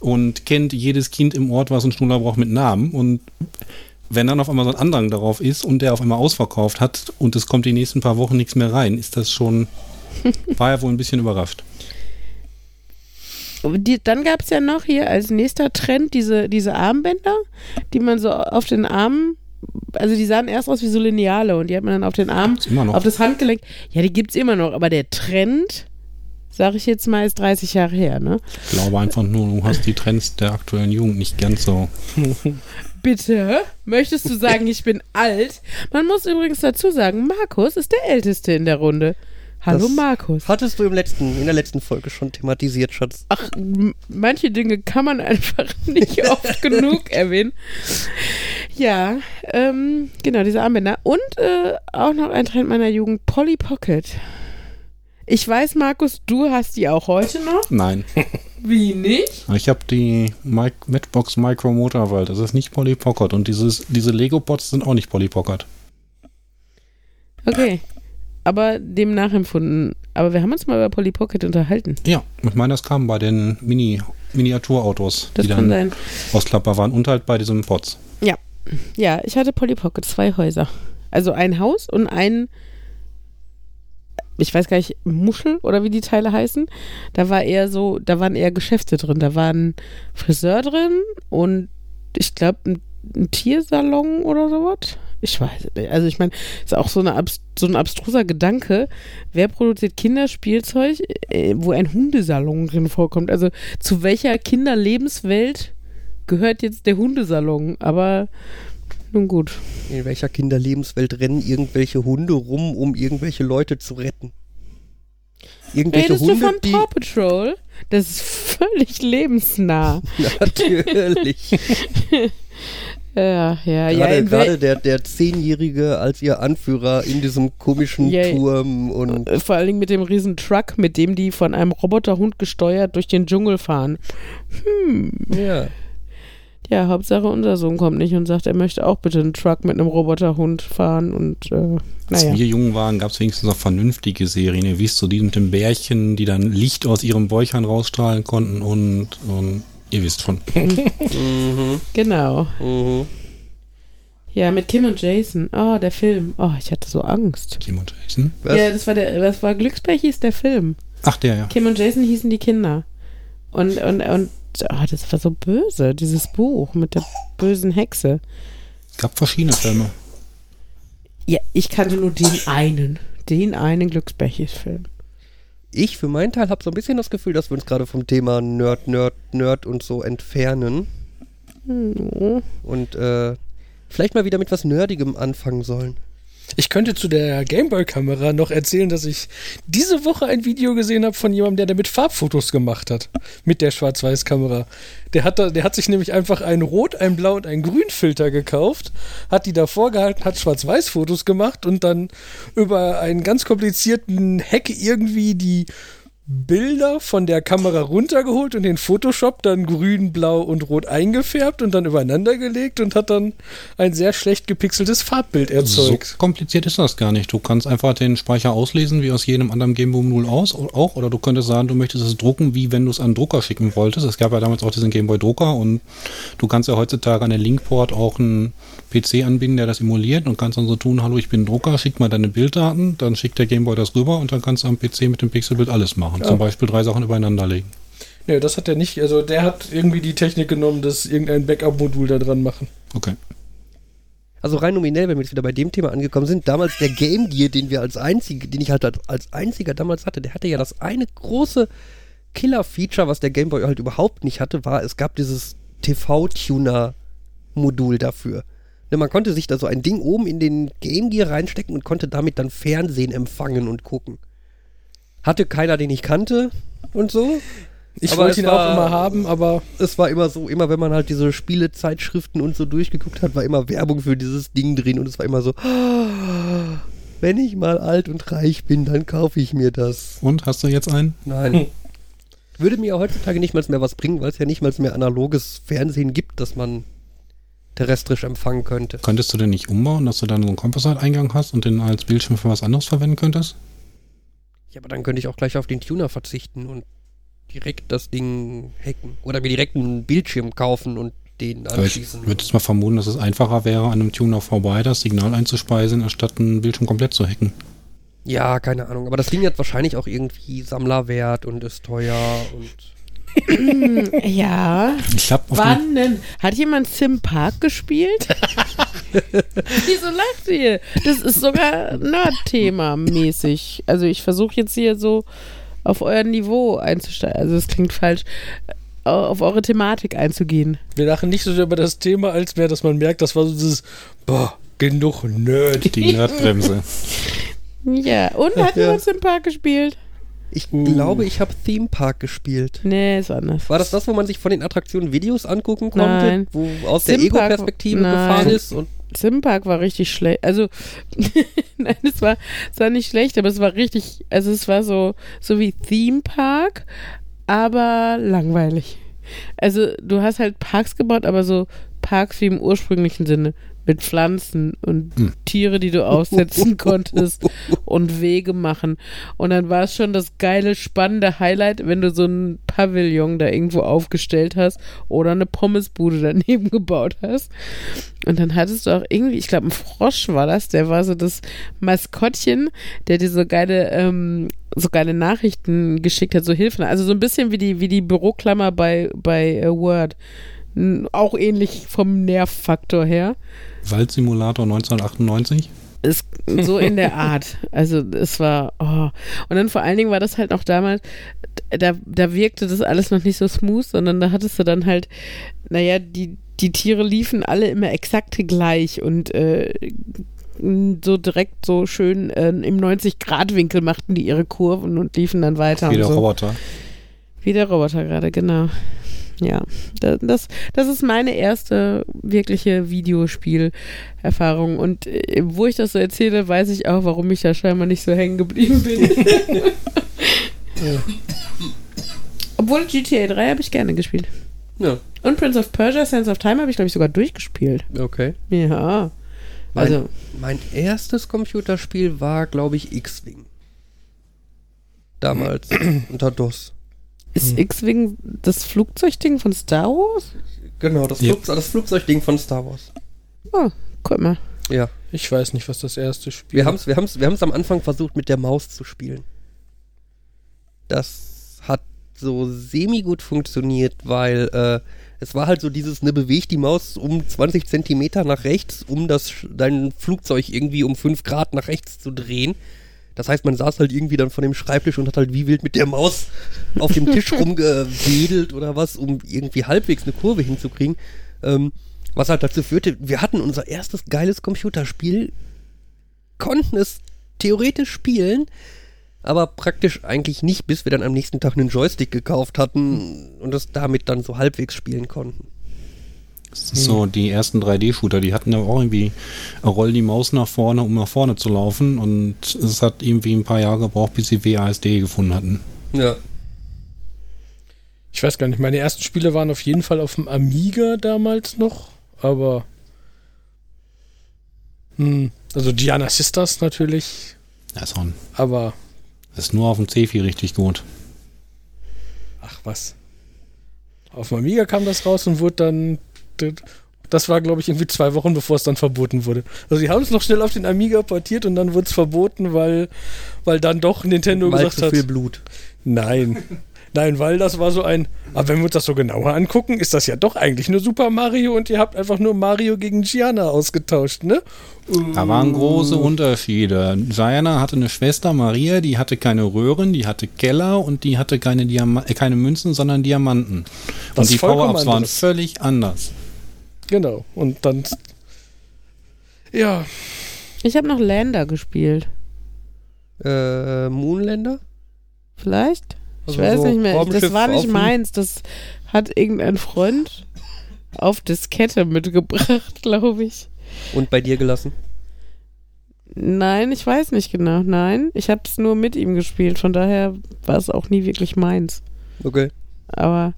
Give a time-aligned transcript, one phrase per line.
[0.00, 3.20] und kennt jedes Kind im Ort, was einen Schnuller braucht, mit Namen und
[4.08, 7.12] wenn dann auf einmal so ein Andrang darauf ist und der auf einmal ausverkauft hat
[7.18, 9.68] und es kommt die nächsten paar Wochen nichts mehr rein, ist das schon,
[10.56, 11.62] war er wohl ein bisschen überrascht.
[13.74, 17.36] Die, dann gab es ja noch hier als nächster Trend diese, diese Armbänder,
[17.92, 19.36] die man so auf den Armen,
[19.92, 22.30] also die sahen erst aus wie so Lineale und die hat man dann auf den
[22.30, 22.94] Arm, Ist immer noch.
[22.94, 23.60] auf das Handgelenk.
[23.90, 25.86] Ja, die gibt es immer noch, aber der Trend,
[26.50, 28.38] sage ich jetzt mal, ist 30 Jahre her, ne?
[28.64, 31.88] Ich glaube einfach nur, du hast die Trends der aktuellen Jugend nicht ganz so.
[33.02, 33.60] Bitte?
[33.84, 35.60] Möchtest du sagen, ich bin alt?
[35.92, 39.14] Man muss übrigens dazu sagen, Markus ist der Älteste in der Runde.
[39.66, 40.46] Hallo Das Markus.
[40.46, 43.26] Hattest du im letzten, in der letzten Folge schon thematisiert, Schatz.
[43.30, 43.50] Ach,
[44.08, 47.52] manche Dinge kann man einfach nicht oft genug erwähnen.
[48.76, 49.18] Ja,
[49.52, 51.00] ähm, genau, diese Armbänder.
[51.02, 54.06] Und äh, auch noch ein Trend meiner Jugend, Polly Pocket.
[55.26, 57.68] Ich weiß, Markus, du hast die auch heute noch.
[57.68, 58.04] Nein.
[58.62, 59.46] Wie nicht?
[59.52, 62.28] Ich habe die Mi Matchbox Micro Motorwald.
[62.28, 63.32] Das ist nicht Polly Pocket.
[63.32, 65.66] Und dieses, diese Lego-Pots sind auch nicht Polly Pocket.
[67.44, 67.80] Okay.
[68.46, 69.94] Aber dem nachempfunden.
[70.14, 71.96] Aber wir haben uns mal über Polly Pocket unterhalten.
[72.06, 74.00] Ja, ich meine, das kam bei den Mini
[74.34, 75.92] Miniaturautos, Das die dann sein.
[76.32, 77.98] ausklappbar waren und halt bei diesen Pots.
[78.96, 80.68] Ja, ich hatte Polly Pocket, zwei Häuser.
[81.12, 82.48] Also ein Haus und ein,
[84.38, 86.66] ich weiß gar nicht, Muschel oder wie die Teile heißen.
[87.12, 89.18] Da war eher so, da waren eher Geschäfte drin.
[89.20, 89.74] Da war ein
[90.14, 91.00] Friseur drin
[91.30, 91.68] und
[92.16, 92.80] ich glaube ein,
[93.14, 94.98] ein Tiersalon oder sowas.
[95.20, 95.90] Ich weiß es nicht.
[95.90, 96.32] Also ich meine,
[96.64, 97.24] ist auch so, eine
[97.58, 98.88] so ein abstruser Gedanke.
[99.32, 103.30] Wer produziert Kinderspielzeug, äh, wo ein Hundesalon drin vorkommt?
[103.30, 105.74] Also zu welcher Kinderlebenswelt
[106.26, 107.76] gehört jetzt der Hundesalon?
[107.78, 108.28] Aber
[109.12, 109.52] nun gut.
[109.90, 114.32] In welcher Kinderlebenswelt rennen irgendwelche Hunde rum, um irgendwelche Leute zu retten?
[115.72, 117.56] Irgendwelche Redest Hunde, du von Paw Patrol?
[117.90, 120.02] Das ist völlig lebensnah.
[120.40, 121.58] natürlich.
[123.16, 124.06] Ja, ja, ja.
[124.06, 128.34] Gerade, wel- gerade der, der Zehnjährige als ihr Anführer in diesem komischen Ja, ja.
[128.36, 131.72] Turm und Äh, Vor allen Dingen mit dem riesen Truck, mit dem die von einem
[131.72, 133.98] Roboterhund gesteuert durch den Dschungel fahren.
[135.34, 135.68] ja.
[136.68, 139.78] Ja, Hauptsache unser Sohn kommt nicht und sagt, er möchte auch bitte einen Truck mit
[139.78, 141.76] einem Roboterhund fahren und äh,
[142.12, 142.36] Als naja.
[142.36, 144.66] wir jung waren, gab es wenigstens noch vernünftige Serien.
[144.66, 148.62] Ihr wisst so, die mit den Bärchen, die dann Licht aus ihren Bäuchern rausstrahlen konnten
[148.62, 150.40] und, und ihr wisst schon.
[150.54, 151.80] Mhm.
[151.92, 152.46] Genau.
[152.60, 153.06] Mhm.
[154.32, 155.48] Ja, mit Kim und Jason.
[155.52, 156.34] Oh, der Film.
[156.36, 157.58] Oh, ich hatte so Angst.
[157.58, 158.32] Kim und Jason.
[158.42, 158.56] Was?
[158.56, 160.76] Ja, das war der, das war Glückspech hieß der Film.
[161.02, 161.46] Ach, der, ja.
[161.46, 162.84] Kim und Jason hießen die Kinder.
[163.50, 164.28] Und, und, und
[164.70, 167.04] oh, das war so böse, dieses Buch mit der
[167.38, 168.20] bösen Hexe.
[168.98, 169.90] Gab verschiedene Filme.
[171.26, 172.98] Ja, ich kannte nur den einen.
[173.30, 174.84] Den einen Glücksbechis-Film.
[175.72, 178.06] Ich für meinen Teil habe so ein bisschen das Gefühl, dass wir uns gerade vom
[178.06, 180.86] Thema Nerd, Nerd, Nerd und so entfernen
[181.66, 182.42] Hm.
[182.62, 183.34] und äh,
[183.88, 185.96] vielleicht mal wieder mit was Nerdigem anfangen sollen.
[186.54, 189.28] Ich könnte zu der Gameboy-Kamera noch erzählen, dass ich
[189.66, 193.08] diese Woche ein Video gesehen habe von jemandem, der damit Farbfotos gemacht hat.
[193.44, 194.66] Mit der Schwarz-Weiß-Kamera.
[195.12, 198.30] Der hat, da, der hat sich nämlich einfach einen Rot-, einen Blau- und einen Grünfilter
[198.30, 198.92] gekauft,
[199.30, 202.08] hat die davor gehalten, hat Schwarz-Weiß-Fotos gemacht und dann
[202.54, 205.66] über einen ganz komplizierten Hack irgendwie die
[206.28, 211.72] Bilder von der Kamera runtergeholt und den Photoshop dann grün, blau und rot eingefärbt und
[211.72, 213.32] dann übereinander gelegt und hat dann
[213.78, 216.04] ein sehr schlecht gepixeltes Farbbild erzeugt.
[216.04, 217.32] So kompliziert ist das gar nicht.
[217.32, 220.96] Du kannst einfach den Speicher auslesen, wie aus jedem anderen Gameboy 0 aus, auch.
[220.96, 223.40] Oder du könntest sagen, du möchtest es drucken, wie wenn du es an den Drucker
[223.40, 224.04] schicken wolltest.
[224.04, 225.80] Es gab ja damals auch diesen Gameboy-Drucker und
[226.38, 228.52] du kannst ja heutzutage an der Linkport auch einen
[228.90, 232.00] PC anbinden, der das emuliert und kannst dann so tun, hallo, ich bin Drucker, schick
[232.00, 235.02] mal deine Bilddaten, dann schickt der Gameboy das rüber und dann kannst du am PC
[235.02, 236.15] mit dem Pixelbild alles machen.
[236.22, 237.70] Zum Beispiel drei Sachen übereinander legen.
[238.26, 239.00] Nee, das hat er nicht.
[239.00, 242.66] Also der hat irgendwie die Technik genommen, dass irgendein Backup-Modul da dran machen.
[242.94, 243.14] Okay.
[244.42, 247.30] Also rein nominell, wenn wir jetzt wieder bei dem Thema angekommen sind, damals der Game
[247.30, 250.48] Gear, den wir als einzige, den ich halt als, als einziger damals hatte, der hatte
[250.48, 251.68] ja das eine große
[252.34, 258.44] Killer-Feature, was der Game Boy halt überhaupt nicht hatte, war, es gab dieses TV-Tuner-Modul dafür.
[258.90, 261.84] Ne, man konnte sich da so ein Ding oben in den Game Gear reinstecken und
[261.84, 264.18] konnte damit dann Fernsehen empfangen und gucken.
[265.26, 266.50] Hatte keiner, den ich kannte
[266.92, 267.40] und so.
[267.98, 270.78] Ich Aber wollte ihn war- auch immer haben, aber es war immer so, immer wenn
[270.78, 274.98] man halt diese Spielezeitschriften und so durchgeguckt hat, war immer Werbung für dieses Ding drin
[274.98, 276.78] und es war immer so, "Ah,
[277.20, 280.18] wenn ich mal alt und reich bin, dann kaufe ich mir das.
[280.20, 281.14] Und hast du jetzt einen?
[281.24, 281.66] Nein.
[282.58, 285.60] Würde mir heutzutage nicht mal mehr was bringen, weil es ja nicht mal mehr analoges
[285.64, 286.84] Fernsehen gibt, das man
[287.74, 288.98] terrestrisch empfangen könnte.
[289.02, 292.04] Könntest du den nicht umbauen, dass du dann so einen Composite-Eingang hast und den als
[292.04, 293.56] Bildschirm für was anderes verwenden könntest?
[294.76, 296.84] Ja, aber dann könnte ich auch gleich auf den Tuner verzichten und
[297.50, 299.16] direkt das Ding hacken.
[299.22, 302.26] Oder mir direkt einen Bildschirm kaufen und den Aber ich anschließen.
[302.26, 306.02] würde jetzt mal vermuten, dass es einfacher wäre, an einem Tuner vorbei das Signal einzuspeisen,
[306.02, 307.54] anstatt einen Bildschirm komplett zu hacken.
[308.24, 309.06] Ja, keine Ahnung.
[309.06, 312.68] Aber das Ding hat wahrscheinlich auch irgendwie Sammlerwert und ist teuer und.
[314.24, 314.94] Ja.
[315.16, 316.20] Ich dem, Wann denn?
[316.38, 318.28] Hat jemand Sim Park gespielt?
[319.86, 320.80] Wieso lacht ihr?
[321.04, 323.84] Das ist sogar Nerd-Thema mäßig.
[323.86, 325.24] Also ich versuche jetzt hier so
[325.84, 327.36] auf euer Niveau einzusteigen.
[327.40, 328.22] Also es klingt falsch.
[329.04, 330.78] äh, Auf eure Thematik einzugehen.
[330.96, 333.44] wir lachen nicht so sehr über das Thema, als mehr, dass man merkt, das war
[333.46, 333.82] so dieses,
[334.26, 335.94] boah, genug Nerd.
[335.94, 336.82] die Nerdbremse.
[337.84, 338.92] Ja, und hat Ja.
[338.96, 339.96] jemand Park gespielt?
[340.50, 340.84] Ich Uh.
[340.84, 342.80] glaube, ich habe Theme Park gespielt.
[342.84, 343.68] Nee, ist anders.
[343.68, 346.06] War das das, wo man sich von den Attraktionen Videos angucken konnte?
[346.06, 346.46] Nein.
[346.52, 348.72] Wo aus der Sim Park- Ego-Perspektive gefahren ist?
[348.72, 350.42] Und Sim Park war richtig schlecht.
[350.44, 350.68] Also,
[351.78, 352.36] nein, es war,
[352.72, 356.22] es war nicht schlecht, aber es war richtig, also es war so, so wie Theme
[356.22, 356.86] Park,
[357.46, 358.98] aber langweilig.
[359.56, 361.66] Also, du hast halt Parks gebaut, aber so
[362.06, 363.52] Parks wie im ursprünglichen Sinne.
[363.84, 365.32] Mit Pflanzen und Hm.
[365.44, 367.48] Tiere, die du aussetzen konntest
[367.84, 368.96] und Wege machen.
[369.36, 373.48] Und dann war es schon das geile, spannende Highlight, wenn du so ein Pavillon da
[373.48, 377.52] irgendwo aufgestellt hast oder eine Pommesbude daneben gebaut hast.
[378.24, 381.14] Und dann hattest du auch irgendwie, ich glaube, ein Frosch war das, der war so
[381.14, 381.40] das
[381.78, 382.70] Maskottchen,
[383.06, 386.84] der dir so geile, ähm, so geile Nachrichten geschickt hat, so Hilfen.
[386.84, 390.16] Also so ein bisschen wie die, wie die Büroklammer bei, bei äh, Word.
[391.12, 393.36] Auch ähnlich vom Nervfaktor her.
[393.88, 395.70] Waldsimulator 1998.
[396.02, 397.56] ist so in der Art.
[397.72, 399.08] Also es war, oh.
[399.48, 401.02] Und dann vor allen Dingen war das halt noch damals,
[401.70, 405.08] da, da wirkte das alles noch nicht so smooth, sondern da hattest du dann halt,
[405.70, 409.72] naja, die, die Tiere liefen alle immer exakt gleich und äh,
[410.58, 415.90] so direkt so schön äh, im 90-Grad-Winkel machten die ihre Kurven und liefen dann weiter.
[415.90, 416.14] Wie der so.
[416.14, 416.54] Roboter.
[417.42, 418.68] Wie der Roboter gerade, genau.
[419.40, 419.62] Ja,
[420.00, 424.78] da- das, das ist meine erste wirkliche Videospielerfahrung.
[424.78, 428.02] Und äh, wo ich das so erzähle, weiß ich auch, warum ich da scheinbar nicht
[428.02, 429.10] so hängen geblieben bin.
[432.56, 434.28] Obwohl GTA 3 habe ich gerne gespielt.
[434.78, 437.84] Ja, Und Prince of Persia, Sands of Time habe ich, glaube ich, sogar durchgespielt.
[437.98, 438.34] okay.
[438.50, 439.10] Ja.
[439.74, 440.08] Mein, Also,
[440.40, 443.44] mein erstes Computerspiel war, glaube ich, X-Wing.
[445.20, 445.68] Damals
[446.10, 446.72] unter DOS.
[447.36, 450.32] Ist X-Wing das Flugzeugding von Star Wars?
[450.78, 451.32] Genau, das, Ja.
[451.32, 452.92] Flug, das Flugzeugding von Star Wars.
[453.52, 453.70] Oh,
[454.02, 454.38] guck mal.
[454.68, 457.42] Ja, Ich weiß nicht, was das erste Spiel wir haben es wir haben's, wir haben's
[457.42, 459.22] am Anfang versucht, mit der Maus zu spielen.
[460.88, 461.82] Das hat
[462.14, 464.80] so semi-gut funktioniert, weil äh,
[465.20, 469.08] es war halt so dieses, ne, bewegt die Maus um 20 Zentimeter nach rechts, um
[469.08, 472.54] das dein Flugzeug irgendwie um 5 Grad nach rechts zu drehen.
[473.16, 475.64] Das heißt, man saß halt irgendwie dann von dem Schreibtisch und hat halt wie wild
[475.64, 476.26] mit der Maus
[476.78, 480.96] auf dem Tisch rumgewedelt oder was, um irgendwie halbwegs eine Kurve hinzukriegen.
[481.42, 481.72] Ähm,
[482.14, 485.32] was halt dazu führte, wir hatten unser erstes geiles Computerspiel,
[486.38, 487.00] konnten es
[487.38, 488.46] theoretisch spielen,
[489.22, 493.52] aber praktisch eigentlich nicht, bis wir dann am nächsten Tag einen Joystick gekauft hatten und
[493.54, 495.48] es damit dann so halbwegs spielen konnten.
[496.56, 499.12] Ist so, die ersten 3D-Shooter, die hatten ja auch irgendwie,
[499.64, 503.44] roll die Maus nach vorne, um nach vorne zu laufen und es hat irgendwie ein
[503.44, 505.60] paar Jahre gebraucht, bis sie WASD gefunden hatten.
[505.92, 506.16] Ja.
[508.12, 511.58] Ich weiß gar nicht, meine ersten Spiele waren auf jeden Fall auf dem Amiga damals
[511.58, 511.88] noch,
[512.22, 512.64] aber.
[514.96, 517.36] Hm, also Gianna Sisters natürlich,
[517.78, 518.72] auch ein, aber.
[519.34, 520.82] das ist nur auf dem C4 richtig gut.
[522.40, 522.94] Ach was.
[524.12, 525.98] Auf dem Amiga kam das raus und wurde dann.
[527.10, 529.44] Das war, glaube ich, irgendwie zwei Wochen, bevor es dann verboten wurde.
[529.70, 532.52] Also, die haben es noch schnell auf den Amiga portiert und dann wurde es verboten,
[532.52, 532.88] weil,
[533.44, 534.90] weil dann doch Nintendo Mal gesagt zu hat.
[534.90, 535.40] viel Blut.
[535.84, 536.42] Nein.
[536.96, 538.08] Nein, weil das war so ein.
[538.32, 541.10] Aber wenn wir uns das so genauer angucken, ist das ja doch eigentlich nur Super
[541.10, 544.42] Mario und ihr habt einfach nur Mario gegen Gianna ausgetauscht, ne?
[545.14, 546.96] Da waren große Unterschiede.
[546.96, 551.38] Diana hatte eine Schwester, Maria, die hatte keine Röhren, die hatte Keller und die hatte
[551.38, 553.66] keine, Diama äh, keine Münzen, sondern Diamanten.
[554.14, 556.12] Was und die Power-Ups waren völlig anders.
[556.88, 557.24] Genau.
[557.34, 557.84] Und dann.
[559.52, 559.84] Ja.
[560.62, 562.08] Ich habe noch Lander gespielt.
[563.24, 564.60] Äh, Moonlander?
[565.36, 565.96] Vielleicht?
[566.26, 567.04] Ich Also weiß so nicht mehr.
[567.04, 568.12] Das war nicht meins.
[568.12, 568.42] Das
[568.92, 570.26] hat irgendein Freund
[570.96, 573.48] auf Diskette mitgebracht, glaube ich.
[573.94, 574.72] Und bei dir gelassen?
[576.14, 577.62] Nein, ich weiß nicht genau.
[577.62, 579.58] Nein, ich habe es nur mit ihm gespielt.
[579.58, 580.14] Von daher
[580.46, 581.82] war es auch nie wirklich meins.
[582.24, 582.50] Okay.
[582.88, 583.34] Aber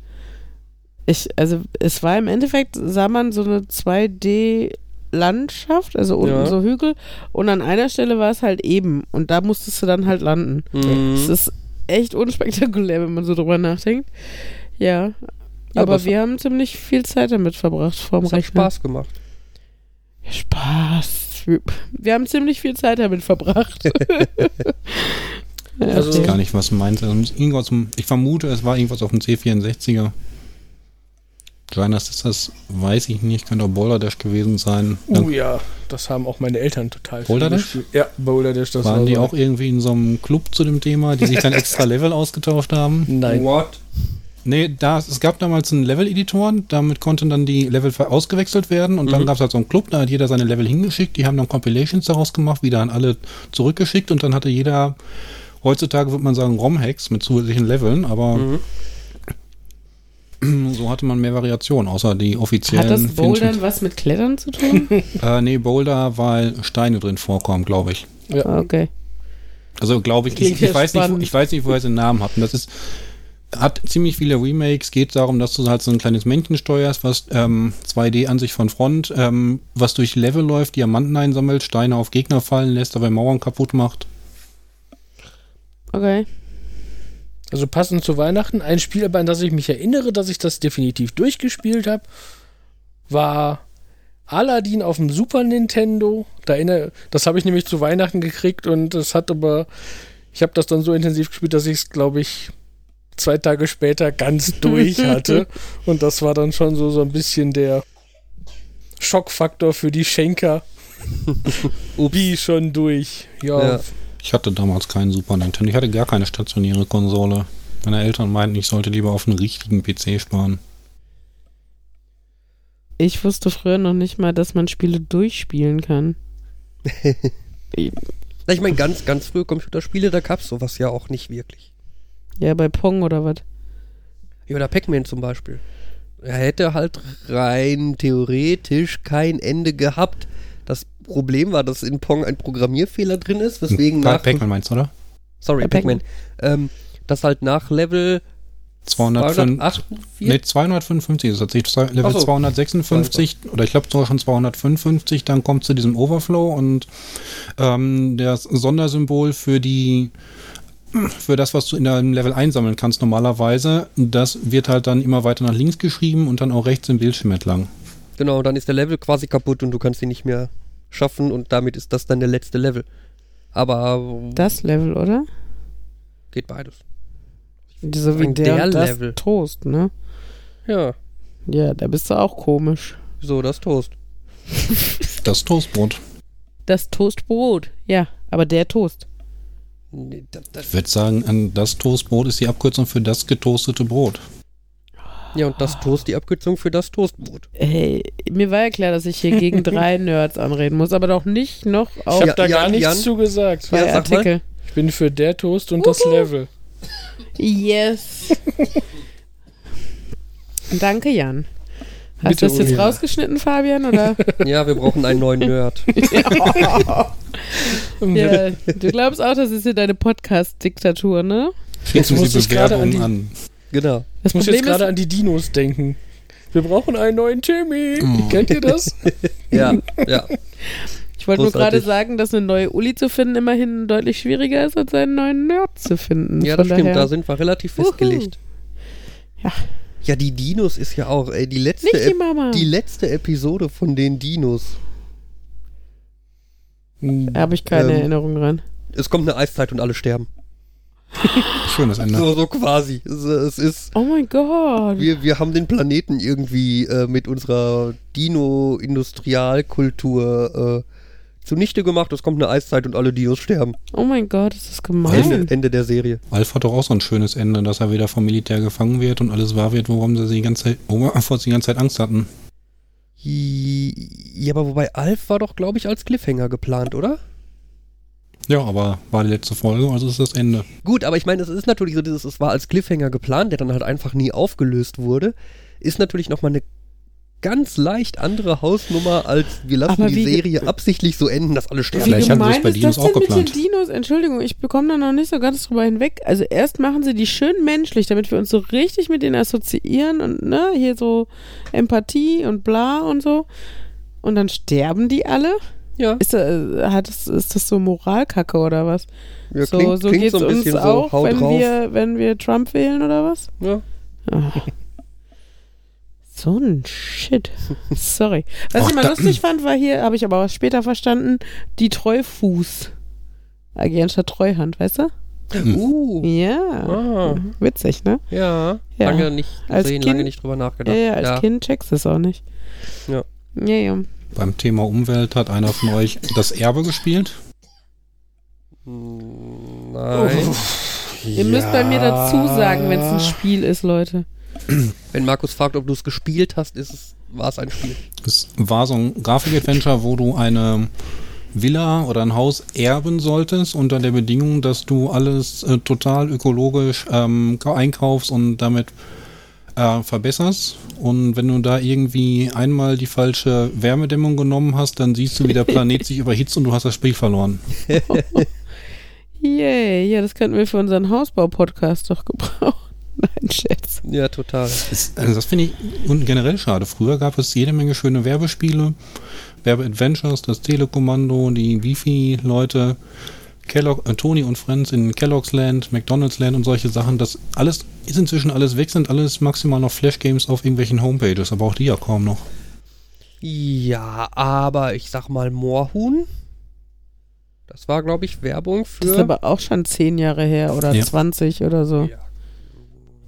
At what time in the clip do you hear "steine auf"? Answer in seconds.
81.62-82.10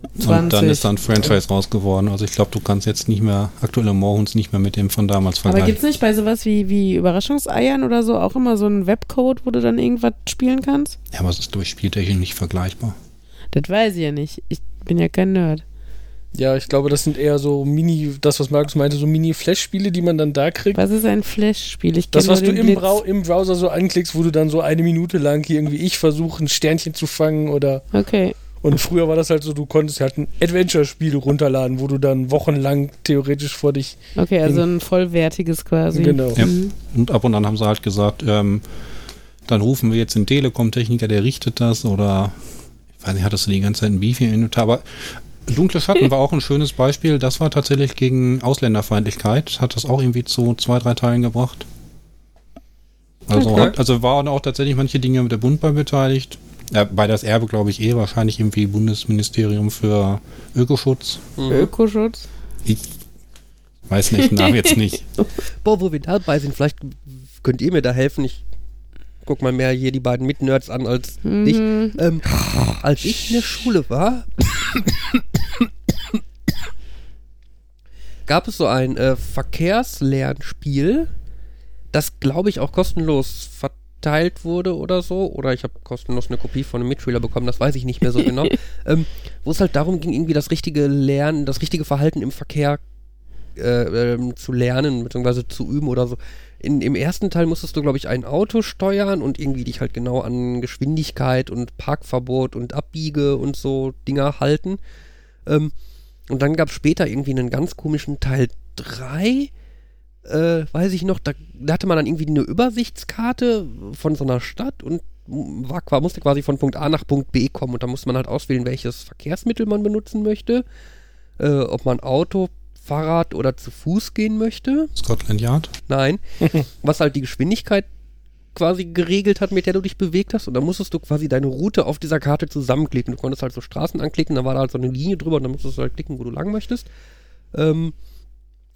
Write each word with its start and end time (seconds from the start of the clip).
Und 0.02 0.28
dann 0.30 0.50
20. 0.50 0.70
ist 0.70 0.84
da 0.84 0.90
ein 0.90 0.98
Franchise 0.98 1.48
raus 1.48 1.70
geworden. 1.70 2.08
Also 2.08 2.24
ich 2.24 2.32
glaube, 2.32 2.50
du 2.52 2.60
kannst 2.60 2.86
jetzt 2.86 3.08
nicht 3.08 3.22
mehr, 3.22 3.50
aktuelle 3.60 3.92
Moorhuhns 3.92 4.34
nicht 4.34 4.52
mehr 4.52 4.60
mit 4.60 4.76
dem 4.76 4.90
von 4.90 5.06
damals 5.08 5.38
Aber 5.38 5.50
vergleichen. 5.50 5.66
gibt's 5.66 5.82
nicht 5.82 6.00
bei 6.00 6.12
sowas 6.14 6.44
wie, 6.44 6.68
wie 6.68 6.94
Überraschungseiern 6.94 7.84
oder 7.84 8.02
so 8.02 8.18
auch 8.18 8.34
immer 8.34 8.56
so 8.56 8.66
einen 8.66 8.86
Webcode, 8.86 9.44
wo 9.44 9.50
du 9.50 9.60
dann 9.60 9.78
irgendwas 9.78 10.12
spielen 10.28 10.62
kannst? 10.62 10.98
ja, 11.12 11.20
aber 11.20 11.28
es 11.30 11.38
ist 11.38 11.54
durch 11.54 11.68
Spieltechnik 11.68 12.18
nicht 12.18 12.34
vergleichbar. 12.34 12.94
Das 13.52 13.68
weiß 13.68 13.96
ich 13.96 14.02
ja 14.02 14.12
nicht. 14.12 14.42
Ich 14.48 14.60
bin 14.84 14.98
ja 14.98 15.08
kein 15.08 15.32
Nerd. 15.32 15.64
Ja, 16.36 16.56
ich 16.56 16.68
glaube, 16.68 16.88
das 16.90 17.02
sind 17.02 17.18
eher 17.18 17.40
so 17.40 17.64
Mini, 17.64 18.14
das, 18.20 18.38
was 18.38 18.50
Markus 18.50 18.76
meinte, 18.76 18.96
so 18.96 19.04
Mini-Flash-Spiele, 19.06 19.90
die 19.90 20.00
man 20.00 20.16
dann 20.16 20.32
da 20.32 20.52
kriegt. 20.52 20.78
Was 20.78 20.90
ist 20.90 21.04
ein 21.04 21.24
Flash-Spiel? 21.24 21.98
Ich 21.98 22.10
Das, 22.10 22.28
was 22.28 22.40
du 22.40 22.52
im. 22.52 22.72
Brau 22.76 23.02
im 23.02 23.22
Browser 23.24 23.56
so 23.56 23.68
anklickst, 23.68 24.14
wo 24.14 24.22
du 24.22 24.30
dann 24.30 24.48
so 24.48 24.60
eine 24.60 24.82
Minute 24.84 25.18
lang 25.18 25.44
hier 25.44 25.56
irgendwie 25.56 25.78
ich 25.78 25.98
versuche, 25.98 26.44
ein 26.44 26.48
Sternchen 26.48 26.94
zu 26.94 27.08
fangen 27.08 27.48
oder. 27.48 27.82
Okay. 27.92 28.36
Und 28.62 28.78
früher 28.78 29.08
war 29.08 29.16
das 29.16 29.30
halt 29.30 29.42
so, 29.42 29.54
du 29.54 29.64
konntest 29.64 30.00
halt 30.00 30.18
ein 30.18 30.28
Adventure-Spiel 30.42 31.16
runterladen, 31.16 31.80
wo 31.80 31.86
du 31.86 31.96
dann 31.96 32.30
wochenlang 32.30 32.90
theoretisch 33.04 33.56
vor 33.56 33.72
dich. 33.72 33.96
Okay, 34.16 34.40
also 34.42 34.60
ein 34.60 34.80
vollwertiges 34.80 35.64
quasi. 35.64 36.02
Genau. 36.02 36.30
Ja. 36.36 36.44
Mhm. 36.44 36.70
Und 36.94 37.10
ab 37.10 37.24
und 37.24 37.34
an 37.34 37.46
haben 37.46 37.56
sie 37.56 37.64
halt 37.64 37.82
gesagt, 37.82 38.22
ähm, 38.26 38.60
dann 39.46 39.62
rufen 39.62 39.90
wir 39.90 39.98
jetzt 39.98 40.14
den 40.14 40.26
Telekom-Techniker, 40.26 41.08
der 41.08 41.24
richtet 41.24 41.60
das 41.60 41.84
oder 41.84 42.32
ich 43.00 43.06
weiß 43.06 43.14
nicht, 43.14 43.24
hattest 43.24 43.46
du 43.46 43.50
die 43.50 43.60
ganze 43.60 43.80
Zeit 43.80 43.92
ein 43.92 44.00
Beefy 44.00 44.26
im 44.26 44.34
Inventar, 44.34 44.64
aber 44.64 44.82
Dunkle 45.46 45.80
Schatten 45.80 46.10
war 46.10 46.18
auch 46.18 46.32
ein 46.32 46.40
schönes 46.40 46.72
Beispiel. 46.72 47.18
Das 47.18 47.40
war 47.40 47.50
tatsächlich 47.50 47.96
gegen 47.96 48.42
Ausländerfeindlichkeit. 48.42 49.60
Hat 49.60 49.74
das 49.74 49.86
auch 49.86 50.00
irgendwie 50.00 50.22
zu 50.22 50.54
zwei, 50.54 50.78
drei 50.78 50.94
Teilen 50.94 51.22
gebracht. 51.22 51.66
Also, 53.26 53.50
Okay. 53.50 53.60
hat, 53.60 53.78
also 53.78 54.02
waren 54.02 54.28
auch 54.28 54.40
tatsächlich 54.40 54.76
manche 54.76 55.00
Dinge 55.00 55.22
mit 55.22 55.32
der 55.32 55.38
Bund 55.38 55.60
bei 55.60 55.70
beteiligt. 55.70 56.38
Ja, 56.70 56.84
bei 56.84 57.06
das 57.06 57.24
Erbe, 57.24 57.46
glaube 57.46 57.70
ich, 57.70 57.80
eh 57.82 57.96
wahrscheinlich 57.96 58.38
irgendwie 58.38 58.66
Bundesministerium 58.66 59.70
für 59.70 60.20
Ökoschutz. 60.54 61.18
Mhm. 61.36 61.52
Ökoschutz. 61.52 62.28
Ich 62.64 62.78
weiß 63.88 64.12
nicht, 64.12 64.32
Namen 64.32 64.54
jetzt 64.54 64.76
nicht. 64.76 65.04
Boah, 65.64 65.80
wo 65.80 65.90
wir 65.90 66.00
dabei 66.00 66.38
sind, 66.38 66.54
vielleicht 66.54 66.78
könnt 67.42 67.60
ihr 67.60 67.72
mir 67.72 67.82
da 67.82 67.92
helfen. 67.92 68.24
Ich 68.24 68.44
guck 69.26 69.42
mal 69.42 69.52
mehr 69.52 69.72
hier 69.72 69.92
die 69.92 70.00
beiden 70.00 70.26
Mitnerds 70.26 70.70
an 70.70 70.86
als 70.86 71.16
dich. 71.22 71.58
Mhm. 71.58 71.92
Ähm, 71.98 72.20
als 72.82 73.04
ich 73.04 73.30
in 73.30 73.36
der 73.36 73.42
Schule 73.42 73.84
war, 73.88 74.24
gab 78.26 78.46
es 78.46 78.56
so 78.56 78.66
ein 78.66 78.96
äh, 78.96 79.16
Verkehrslernspiel, 79.16 81.08
das 81.90 82.20
glaube 82.20 82.48
ich 82.48 82.60
auch 82.60 82.70
kostenlos 82.70 83.48
verteilt 84.00 84.44
wurde 84.44 84.76
oder 84.76 85.02
so. 85.02 85.30
Oder 85.32 85.52
ich 85.52 85.62
habe 85.62 85.74
kostenlos 85.82 86.28
eine 86.28 86.38
Kopie 86.38 86.64
von 86.64 86.80
einem 86.80 86.88
Mitschüler 86.88 87.20
bekommen, 87.20 87.46
das 87.46 87.60
weiß 87.60 87.74
ich 87.76 87.84
nicht 87.84 88.00
mehr 88.02 88.12
so 88.12 88.22
genau. 88.22 88.46
ähm, 88.86 89.06
wo 89.44 89.50
es 89.50 89.60
halt 89.60 89.76
darum 89.76 90.00
ging, 90.00 90.12
irgendwie 90.12 90.32
das 90.32 90.50
richtige 90.50 90.86
Lernen, 90.86 91.46
das 91.46 91.60
richtige 91.60 91.84
Verhalten 91.84 92.22
im 92.22 92.30
Verkehr 92.30 92.78
äh, 93.56 94.12
ähm, 94.12 94.36
zu 94.36 94.52
lernen, 94.52 95.04
beziehungsweise 95.04 95.46
zu 95.46 95.70
üben 95.70 95.88
oder 95.88 96.06
so. 96.06 96.16
In, 96.58 96.80
Im 96.82 96.94
ersten 96.94 97.30
Teil 97.30 97.46
musstest 97.46 97.76
du, 97.76 97.82
glaube 97.82 97.98
ich, 97.98 98.08
ein 98.08 98.24
Auto 98.24 98.62
steuern 98.62 99.22
und 99.22 99.38
irgendwie 99.38 99.64
dich 99.64 99.80
halt 99.80 99.94
genau 99.94 100.20
an 100.20 100.60
Geschwindigkeit 100.60 101.50
und 101.50 101.76
Parkverbot 101.78 102.54
und 102.54 102.74
Abbiege 102.74 103.36
und 103.36 103.56
so 103.56 103.92
Dinger 104.06 104.40
halten. 104.40 104.78
Ähm, 105.46 105.72
und 106.28 106.42
dann 106.42 106.54
gab 106.54 106.68
es 106.68 106.74
später 106.74 107.06
irgendwie 107.06 107.32
einen 107.32 107.50
ganz 107.50 107.76
komischen 107.76 108.20
Teil 108.20 108.48
3, 108.76 109.50
äh, 110.24 110.64
weiß 110.72 110.92
ich 110.92 111.02
noch, 111.02 111.18
da, 111.18 111.32
da 111.54 111.74
hatte 111.74 111.86
man 111.86 111.96
dann 111.96 112.06
irgendwie 112.06 112.26
eine 112.26 112.40
Übersichtskarte 112.40 113.66
von 113.92 114.14
so 114.14 114.24
einer 114.24 114.40
Stadt 114.40 114.82
und 114.82 115.02
war, 115.26 116.00
musste 116.00 116.20
quasi 116.20 116.42
von 116.42 116.58
Punkt 116.58 116.76
A 116.76 116.88
nach 116.88 117.06
Punkt 117.06 117.30
B 117.32 117.48
kommen 117.48 117.74
und 117.74 117.82
da 117.82 117.86
musste 117.86 118.08
man 118.08 118.16
halt 118.16 118.28
auswählen, 118.28 118.64
welches 118.64 119.02
Verkehrsmittel 119.04 119.66
man 119.66 119.82
benutzen 119.82 120.22
möchte, 120.22 120.64
äh, 121.38 121.60
ob 121.60 121.84
man 121.84 122.00
Auto, 122.00 122.48
Fahrrad 122.82 123.34
oder 123.34 123.56
zu 123.56 123.70
Fuß 123.70 124.14
gehen 124.14 124.38
möchte. 124.38 124.88
Scotland 124.96 125.40
Yard. 125.40 125.70
Nein. 125.88 126.18
Was 126.82 127.00
halt 127.00 127.14
die 127.14 127.20
Geschwindigkeit 127.20 127.84
quasi 128.54 128.86
geregelt 128.86 129.40
hat, 129.40 129.52
mit 129.52 129.66
der 129.66 129.74
du 129.74 129.80
dich 129.80 129.96
bewegt 129.96 130.34
hast. 130.34 130.48
Und 130.48 130.54
dann 130.54 130.64
musstest 130.64 130.92
du 130.92 130.98
quasi 130.98 131.28
deine 131.28 131.46
Route 131.46 131.86
auf 131.86 131.98
dieser 131.98 132.18
Karte 132.18 132.48
zusammenklicken. 132.48 133.14
Du 133.14 133.20
konntest 133.20 133.42
halt 133.42 133.52
so 133.52 133.60
Straßen 133.60 134.00
anklicken, 134.00 134.34
dann 134.34 134.44
war 134.44 134.54
da 134.54 134.60
halt 134.60 134.72
so 134.72 134.78
eine 134.78 134.88
Linie 134.88 135.16
drüber 135.16 135.36
und 135.36 135.44
dann 135.44 135.52
musstest 135.52 135.78
du 135.78 135.82
halt 135.82 135.94
klicken, 135.94 136.18
wo 136.18 136.24
du 136.24 136.30
lang 136.30 136.50
möchtest. 136.50 136.88
Ähm, 137.54 137.92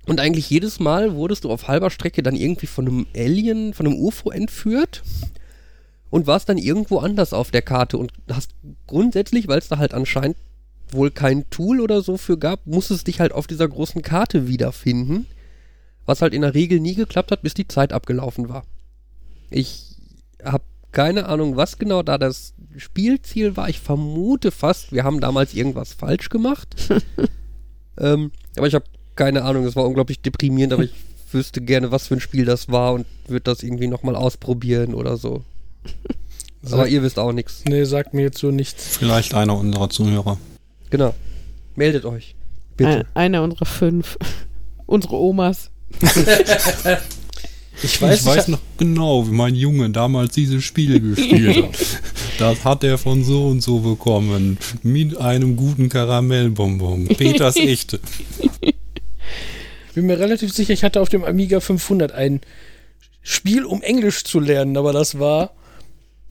und 0.07 0.21
eigentlich 0.21 0.51
jedes 0.51 0.81
Mal 0.81 1.15
wurdest 1.15 1.45
du 1.45 1.51
auf 1.51 1.69
halber 1.69 1.91
Strecke 1.91 2.23
dann 2.23 2.37
irgendwie 2.37 2.67
von 2.67 2.87
einem 2.87 3.07
Alien, 3.17 3.73
von 3.75 3.87
einem 3.87 3.97
UFO 3.97 4.31
entführt 4.31 5.03
und 6.11 6.27
warst 6.27 6.49
dann 6.49 6.59
irgendwo 6.59 6.99
anders 6.99 7.33
auf 7.33 7.51
der 7.51 7.63
Karte 7.63 7.99
und 7.99 8.13
hast 8.31 8.51
grundsätzlich, 8.87 9.49
weil 9.49 9.59
es 9.59 9.69
da 9.69 9.79
halt 9.79 9.95
anscheinend 9.95 10.37
wohl 10.91 11.11
kein 11.11 11.49
Tool 11.51 11.81
oder 11.81 12.03
so 12.03 12.17
für 12.17 12.39
gab, 12.39 12.67
musstest 12.67 13.07
dich 13.07 13.21
halt 13.21 13.33
auf 13.33 13.47
dieser 13.47 13.67
großen 13.67 14.03
Karte 14.03 14.47
wiederfinden. 14.47 15.27
Was 16.07 16.21
halt 16.21 16.35
in 16.35 16.43
der 16.43 16.55
Regel 16.55 16.81
nie 16.81 16.95
geklappt 16.95 17.31
hat, 17.31 17.43
bis 17.43 17.55
die 17.55 17.67
Zeit 17.67 17.95
abgelaufen 17.95 18.51
war. 18.51 18.65
Ich 19.51 19.97
habe 20.45 20.65
keine 20.93 21.27
Ahnung, 21.27 21.57
was 21.57 21.79
genau 21.79 22.03
da 22.03 22.19
das 22.19 22.53
Spielziel 22.77 23.57
war. 23.57 23.69
Ich 23.69 23.81
vermute 23.81 24.51
fast, 24.51 24.93
wir 24.93 25.03
haben 25.03 25.21
damals 25.21 25.55
irgendwas 25.55 25.95
falsch 25.95 26.29
gemacht. 26.29 26.77
ähm, 27.99 28.31
aber 28.57 28.67
ich 28.67 28.75
habe 28.75 28.85
keine 29.17 29.43
Ahnung, 29.43 29.65
es 29.65 29.77
war 29.77 29.85
unglaublich 29.87 30.21
deprimierend, 30.21 30.73
aber 30.73 30.85
ich 30.85 30.93
wüsste 31.33 31.61
gerne, 31.61 31.91
was 31.91 32.09
für 32.09 32.15
ein 32.15 32.21
Spiel 32.21 32.45
das 32.45 32.69
war 32.69 32.95
und 32.95 33.07
würde 33.27 33.45
das 33.45 33.63
irgendwie 33.63 33.87
nochmal 33.87 34.17
ausprobieren 34.17 34.95
oder 34.95 35.17
so. 35.17 35.43
Aber 36.71 36.89
ihr 36.89 37.03
wisst 37.03 37.19
auch 37.19 37.33
nichts. 37.33 37.63
Nee, 37.67 37.85
sagt 37.85 38.15
mir 38.15 38.23
jetzt 38.23 38.39
so 38.39 38.51
nichts. 38.51 38.97
Vielleicht 38.97 39.35
einer 39.35 39.57
unserer 39.57 39.91
Zuhörer. 39.91 40.39
Genau. 40.91 41.15
Meldet 41.77 42.05
euch. 42.05 42.35
Bitte. 42.77 43.01
Ein, 43.01 43.07
einer 43.15 43.43
unserer 43.43 43.67
fünf. 43.67 44.17
Unsere 44.87 45.17
Omas. 45.17 45.71
Ich 47.83 48.01
weiß, 48.01 48.21
ich 48.21 48.27
weiß 48.27 48.49
noch 48.49 48.61
genau, 48.79 49.27
wie 49.27 49.33
mein 49.33 49.55
Junge 49.57 49.91
damals 49.91 50.35
dieses 50.35 50.63
Spiel 50.63 51.01
gespielt 51.01 51.65
hat. 51.65 51.79
Das 52.39 52.65
hat 52.65 52.85
er 52.85 52.99
von 52.99 53.25
so 53.25 53.49
und 53.49 53.63
so 53.63 53.81
bekommen. 53.81 54.59
Mit 54.83 55.17
einem 55.19 55.57
guten 55.57 55.89
Karamellbonbon. 55.89 57.09
Peters 57.09 57.57
echte. 57.57 57.99
Bin 59.95 60.07
mir 60.07 60.19
relativ 60.19 60.53
sicher, 60.53 60.73
ich 60.73 60.85
hatte 60.85 61.01
auf 61.01 61.09
dem 61.09 61.25
Amiga 61.25 61.61
500 61.61 62.13
ein 62.13 62.41
Spiel, 63.23 63.65
um 63.65 63.83
Englisch 63.83 64.25
zu 64.25 64.41
lernen, 64.41 64.77
aber 64.77 64.93
das 64.93 65.19
war 65.19 65.53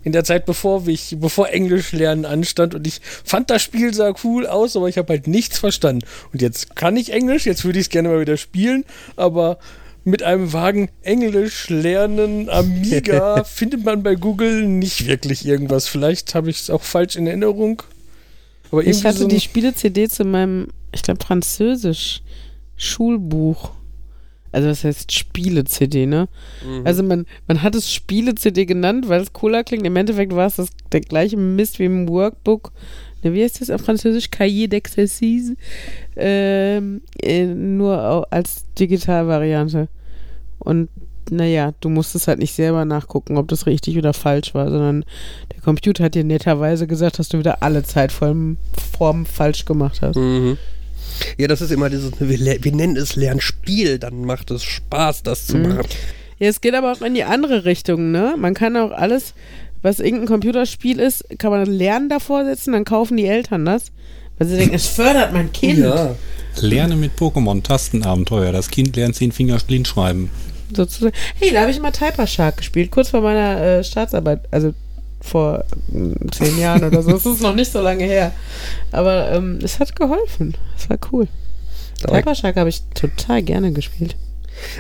in 0.04 0.12
der 0.12 0.24
Zeit, 0.24 0.46
bevor 0.46 0.88
ich, 0.88 1.16
bevor 1.20 1.50
Englisch 1.50 1.94
lernen 1.94 2.26
anstand 2.26 2.76
und 2.76 2.86
ich 2.86 3.00
fand 3.24 3.50
das 3.50 3.62
Spiel 3.62 3.94
sah 3.94 4.14
cool 4.24 4.46
aus, 4.46 4.76
aber 4.76 4.90
ich 4.90 4.98
habe 4.98 5.14
halt 5.14 5.28
nichts 5.28 5.58
verstanden. 5.58 6.06
Und 6.34 6.42
jetzt 6.42 6.76
kann 6.76 6.98
ich 6.98 7.14
Englisch, 7.14 7.46
jetzt 7.46 7.64
würde 7.64 7.80
ich 7.80 7.86
es 7.86 7.90
gerne 7.90 8.10
mal 8.10 8.20
wieder 8.20 8.38
spielen, 8.38 8.84
aber 9.16 9.60
mit 10.04 10.22
einem 10.22 10.52
vagen 10.52 10.90
Englisch 11.02 11.70
lernen 11.70 12.50
Amiga 12.50 13.44
findet 13.46 13.86
man 13.86 14.04
bei 14.04 14.16
Google 14.16 14.68
nicht 14.68 15.08
wirklich 15.08 15.46
irgendwas. 15.46 15.88
Vielleicht 15.88 16.36
habe 16.36 16.50
ich 16.50 16.60
es 16.60 16.70
auch 16.70 16.84
falsch 16.84 17.16
in 17.16 17.26
Erinnerung. 17.26 17.82
Aber 18.72 18.84
Ich 18.86 19.06
hatte 19.06 19.20
so 19.20 19.28
die 19.28 19.40
Spiele-CD 19.40 20.10
zu 20.10 20.26
meinem, 20.26 20.68
ich 20.92 21.04
glaube, 21.04 21.24
Französisch 21.24 22.22
Schulbuch. 22.84 23.72
Also 24.52 24.68
das 24.68 24.84
heißt 24.84 25.12
Spiele-CD, 25.12 26.06
ne? 26.06 26.30
Mhm. 26.64 26.86
Also 26.86 27.02
man, 27.02 27.26
man 27.48 27.64
hat 27.64 27.74
es 27.74 27.92
Spiele-CD 27.92 28.66
genannt, 28.66 29.10
weil 29.10 29.22
es 29.22 29.34
cooler 29.34 29.64
klingt. 29.64 29.86
Im 29.86 29.96
Endeffekt 29.96 30.36
war 30.36 30.46
es 30.46 30.58
das, 30.58 30.70
der 30.92 31.02
gleiche 31.02 31.38
Mist 31.38 31.80
wie 31.80 31.86
im 31.86 32.08
Workbook. 32.08 32.72
Ne, 33.24 33.34
wie 33.34 33.44
heißt 33.44 33.62
das 33.62 33.72
auf 33.72 33.82
Französisch? 33.82 34.30
Cahier 34.30 34.68
d'exercice. 34.68 35.56
Ähm, 36.16 37.02
äh, 37.20 37.46
nur 37.46 38.28
als 38.32 38.66
Digitalvariante. 38.78 39.88
Und 40.60 40.90
naja, 41.32 41.74
du 41.80 41.90
musstest 41.90 42.28
halt 42.28 42.40
nicht 42.40 42.54
selber 42.54 42.86
nachgucken, 42.86 43.38
ob 43.38 43.48
das 43.48 43.66
richtig 43.66 43.98
oder 43.98 44.14
falsch 44.14 44.54
war, 44.54 44.70
sondern 44.70 45.06
der 45.52 45.62
Computer 45.62 46.04
hat 46.04 46.16
dir 46.16 46.24
netterweise 46.24 46.86
gesagt, 46.86 47.18
dass 47.18 47.30
du 47.30 47.40
wieder 47.40 47.64
alle 47.64 47.84
Zeitformen 47.84 48.58
Formen 48.98 49.26
falsch 49.26 49.66
gemacht 49.66 50.02
hast. 50.02 50.18
Mhm. 50.18 50.58
Ja, 51.38 51.48
das 51.48 51.62
ist 51.62 51.72
immer 51.72 51.90
dieses, 51.90 52.12
wir, 52.20 52.38
le- 52.38 52.58
wir 52.62 52.72
nennen 52.72 52.96
es 52.98 53.16
Lernspiel, 53.16 54.00
dann 54.00 54.26
macht 54.26 54.52
es 54.52 54.64
Spaß, 54.64 55.24
das 55.24 55.48
zu 55.48 55.58
Mhm. 55.58 55.70
machen. 55.70 55.88
Ja, 56.40 56.48
es 56.50 56.62
geht 56.62 56.74
aber 56.76 56.92
auch 56.92 57.02
in 57.02 57.14
die 57.14 57.24
andere 57.24 57.66
Richtung, 57.66 58.12
ne? 58.12 58.36
Man 58.38 58.54
kann 58.54 58.76
auch 58.78 58.92
alles, 58.92 59.34
was 59.82 60.00
irgendein 60.00 60.28
Computerspiel 60.28 61.00
ist, 61.00 61.26
kann 61.38 61.52
man 61.52 61.66
Lernen 61.66 62.10
davor 62.10 62.44
setzen, 62.46 62.74
dann 62.74 62.86
kaufen 62.86 63.18
die 63.18 63.28
Eltern 63.28 63.66
das, 63.66 63.92
weil 64.38 64.48
sie 64.48 64.58
denken, 64.58 64.76
es 64.76 64.88
fördert 64.88 65.32
mein 65.34 65.52
Kind. 65.54 65.80
Ja. 65.80 66.16
Lerne 66.62 66.96
mit 66.96 67.14
Pokémon 67.18 67.64
Tastenabenteuer. 67.64 68.52
Das 68.52 68.70
Kind 68.70 68.96
lernt 68.96 69.16
zehn 69.16 69.32
Finger 69.32 69.58
blind 69.66 69.88
schreiben. 69.88 70.30
Sozusagen. 70.76 71.14
Hey, 71.40 71.52
da 71.52 71.62
habe 71.62 71.72
ich 71.72 71.80
mal 71.80 71.92
Typer 71.92 72.26
Shark 72.28 72.58
gespielt, 72.58 72.90
kurz 72.92 73.10
vor 73.10 73.22
meiner 73.22 73.62
äh, 73.62 73.84
Staatsarbeit, 73.84 74.42
also 74.52 74.74
vor 75.24 75.64
mm, 75.88 76.30
zehn 76.32 76.60
Jahren 76.60 76.84
oder 76.84 77.02
so. 77.02 77.16
Es 77.16 77.26
ist 77.26 77.42
noch 77.42 77.56
nicht 77.56 77.72
so 77.72 77.82
lange 77.82 78.04
her. 78.04 78.34
Aber 78.92 79.32
ähm, 79.32 79.60
es 79.64 79.80
hat 79.80 79.96
geholfen. 79.96 80.56
Es 80.78 80.90
war 80.90 80.98
cool. 81.12 81.28
Shark 82.36 82.58
habe 82.58 82.70
ich 82.70 82.84
total 82.94 83.42
gerne 83.42 83.72
gespielt. 83.72 84.18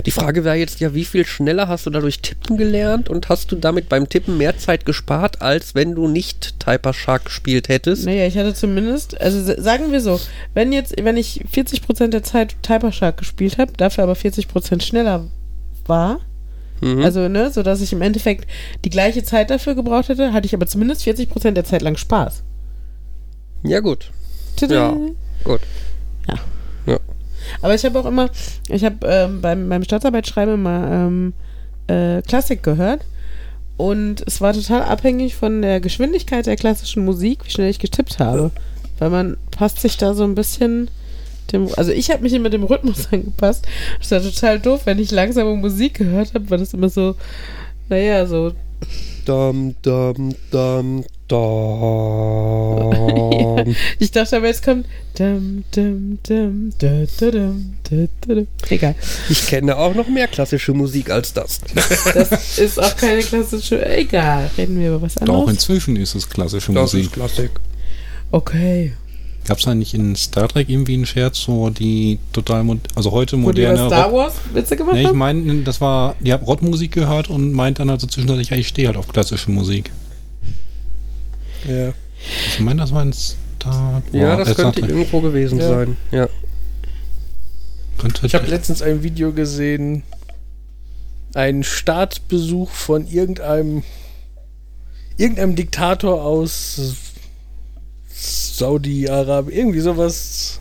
Die 0.05 0.11
Frage 0.11 0.43
wäre 0.43 0.55
jetzt 0.55 0.79
ja, 0.81 0.93
wie 0.93 1.05
viel 1.05 1.25
schneller 1.25 1.67
hast 1.67 1.85
du 1.85 1.89
dadurch 1.89 2.19
tippen 2.19 2.57
gelernt 2.57 3.09
und 3.09 3.29
hast 3.29 3.51
du 3.51 3.55
damit 3.55 3.89
beim 3.89 4.07
Tippen 4.07 4.37
mehr 4.37 4.57
Zeit 4.57 4.85
gespart, 4.85 5.41
als 5.41 5.73
wenn 5.73 5.95
du 5.95 6.07
nicht 6.07 6.59
Typer 6.59 6.93
Shark 6.93 7.25
gespielt 7.25 7.69
hättest? 7.69 8.05
Naja, 8.05 8.27
ich 8.27 8.37
hatte 8.37 8.53
zumindest, 8.53 9.19
also 9.19 9.39
sagen 9.59 9.91
wir 9.91 10.01
so, 10.01 10.19
wenn 10.53 10.71
jetzt, 10.73 10.93
wenn 11.01 11.17
ich 11.17 11.43
40% 11.51 12.09
der 12.09 12.23
Zeit 12.23 12.55
Typer 12.61 12.91
Shark 12.91 13.17
gespielt 13.17 13.57
habe, 13.57 13.73
dafür 13.75 14.03
aber 14.03 14.13
40% 14.13 14.81
schneller 14.81 15.25
war, 15.85 16.19
Mhm. 16.81 17.03
also, 17.03 17.27
ne, 17.29 17.51
so 17.51 17.63
dass 17.63 17.81
ich 17.81 17.93
im 17.93 18.01
Endeffekt 18.01 18.49
die 18.83 18.89
gleiche 18.89 19.23
Zeit 19.23 19.49
dafür 19.49 19.75
gebraucht 19.75 20.09
hätte, 20.09 20.33
hatte 20.33 20.45
ich 20.45 20.53
aber 20.53 20.67
zumindest 20.67 21.01
40% 21.03 21.51
der 21.51 21.65
Zeit 21.65 21.81
lang 21.81 21.97
Spaß. 21.97 22.43
ja, 23.63 23.79
gut. 23.79 24.11
Tada. 24.55 24.73
Ja. 24.73 24.97
Gut. 25.43 25.61
Aber 27.61 27.75
ich 27.75 27.85
habe 27.85 27.99
auch 27.99 28.05
immer, 28.05 28.29
ich 28.69 28.83
habe 28.83 29.05
ähm, 29.05 29.41
beim, 29.41 29.69
beim 29.69 29.83
Staatsarbeitsschreiben 29.83 30.55
immer 30.55 30.91
ähm, 30.91 31.33
äh, 31.87 32.21
Klassik 32.21 32.63
gehört. 32.63 33.05
Und 33.75 34.23
es 34.27 34.39
war 34.39 34.53
total 34.53 34.83
abhängig 34.83 35.35
von 35.35 35.61
der 35.61 35.79
Geschwindigkeit 35.79 36.45
der 36.45 36.55
klassischen 36.55 37.03
Musik, 37.05 37.39
wie 37.45 37.49
schnell 37.49 37.69
ich 37.69 37.79
getippt 37.79 38.19
habe. 38.19 38.51
Weil 38.99 39.09
man 39.09 39.37
passt 39.51 39.79
sich 39.81 39.97
da 39.97 40.13
so 40.13 40.23
ein 40.23 40.35
bisschen 40.35 40.89
dem. 41.53 41.69
Also 41.75 41.91
ich 41.91 42.09
habe 42.11 42.23
mich 42.23 42.33
immer 42.33 42.49
dem 42.49 42.63
Rhythmus 42.63 43.07
angepasst. 43.11 43.65
Das 43.99 44.11
war 44.11 44.21
total 44.21 44.59
doof, 44.59 44.81
wenn 44.85 44.99
ich 44.99 45.11
langsame 45.11 45.55
Musik 45.55 45.95
gehört 45.95 46.33
habe, 46.33 46.49
war 46.49 46.57
das 46.57 46.73
immer 46.73 46.89
so, 46.89 47.15
naja, 47.89 48.25
so. 48.25 48.51
Dum, 49.25 49.75
dum, 49.81 50.35
dum, 50.51 51.05
dum. 51.29 52.63
Ich 53.99 54.11
dachte 54.11 54.37
aber, 54.37 54.47
jetzt 54.47 54.63
kommt. 54.63 54.85
Dum, 55.17 55.63
dum, 55.73 56.19
dum, 56.27 56.73
da, 56.79 57.05
da, 57.19 57.31
dum, 57.31 57.75
da, 57.89 57.95
da, 58.27 58.33
dum. 58.33 58.47
Egal. 58.69 58.95
Ich 59.29 59.47
kenne 59.47 59.77
auch 59.77 59.95
noch 59.95 60.07
mehr 60.09 60.27
klassische 60.27 60.73
Musik 60.73 61.09
als 61.09 61.31
das. 61.33 61.61
Das 62.13 62.57
ist 62.57 62.79
auch 62.79 62.97
keine 62.97 63.21
klassische. 63.21 63.85
Egal, 63.85 64.49
reden 64.57 64.79
wir 64.79 64.89
über 64.89 65.01
was 65.01 65.15
Doch, 65.15 65.21
anderes. 65.21 65.51
inzwischen 65.51 65.95
ist 65.95 66.15
es 66.15 66.29
klassische 66.29 66.73
Musik. 66.73 67.13
Klassik. 67.13 67.51
Okay. 68.31 68.93
Gab 69.45 69.57
es 69.57 69.65
da 69.65 69.75
nicht 69.75 69.93
in 69.93 70.15
Star 70.15 70.47
Trek 70.47 70.69
irgendwie 70.69 70.93
einen 70.93 71.05
Scherz, 71.05 71.47
wo 71.47 71.69
die 71.69 72.17
total, 72.31 72.63
mod 72.63 72.79
also 72.95 73.11
heute 73.11 73.35
Wo 73.35 73.51
die 73.51 73.63
moderne 73.63 73.87
Star 73.87 74.11
Wars 74.13 74.35
Witze 74.53 74.77
gemacht 74.77 74.95
Nee, 74.95 75.03
ich 75.03 75.11
meine, 75.13 75.63
das 75.63 75.81
war, 75.81 76.15
die 76.21 76.31
haben 76.31 76.43
Rockmusik 76.45 76.93
gehört 76.93 77.29
und 77.29 77.51
meint 77.51 77.79
dann 77.79 77.89
also 77.89 78.07
zwischendurch, 78.07 78.49
ja, 78.49 78.57
ich 78.57 78.69
stehe 78.69 78.87
halt 78.87 78.95
auf 78.97 79.07
klassische 79.09 79.51
Musik. 79.51 79.91
Ja. 81.67 81.93
Ich 82.53 82.59
meine, 82.61 82.81
das 82.81 82.93
war 82.93 83.01
ein 83.03 83.11
Star 83.13 84.01
Ja, 84.13 84.29
War- 84.29 84.37
das 84.37 84.49
äh, 84.51 84.55
könnte 84.55 84.79
Trek. 84.81 84.89
irgendwo 84.89 85.19
gewesen 85.21 85.59
Ja. 85.59 85.67
sein. 85.69 85.97
Ja. 86.11 86.29
Könnte 87.97 88.25
Ich 88.25 88.35
habe 88.35 88.47
letztens 88.47 88.81
ein 88.81 89.03
Video 89.03 89.33
gesehen, 89.33 90.03
einen 91.33 91.63
Staatsbesuch 91.63 92.69
von 92.69 93.07
irgendeinem 93.07 93.83
irgendeinem 95.17 95.55
Diktator 95.55 96.23
aus 96.23 96.79
Saudi-Arabien, 98.53 99.57
irgendwie 99.57 99.79
sowas 99.79 100.59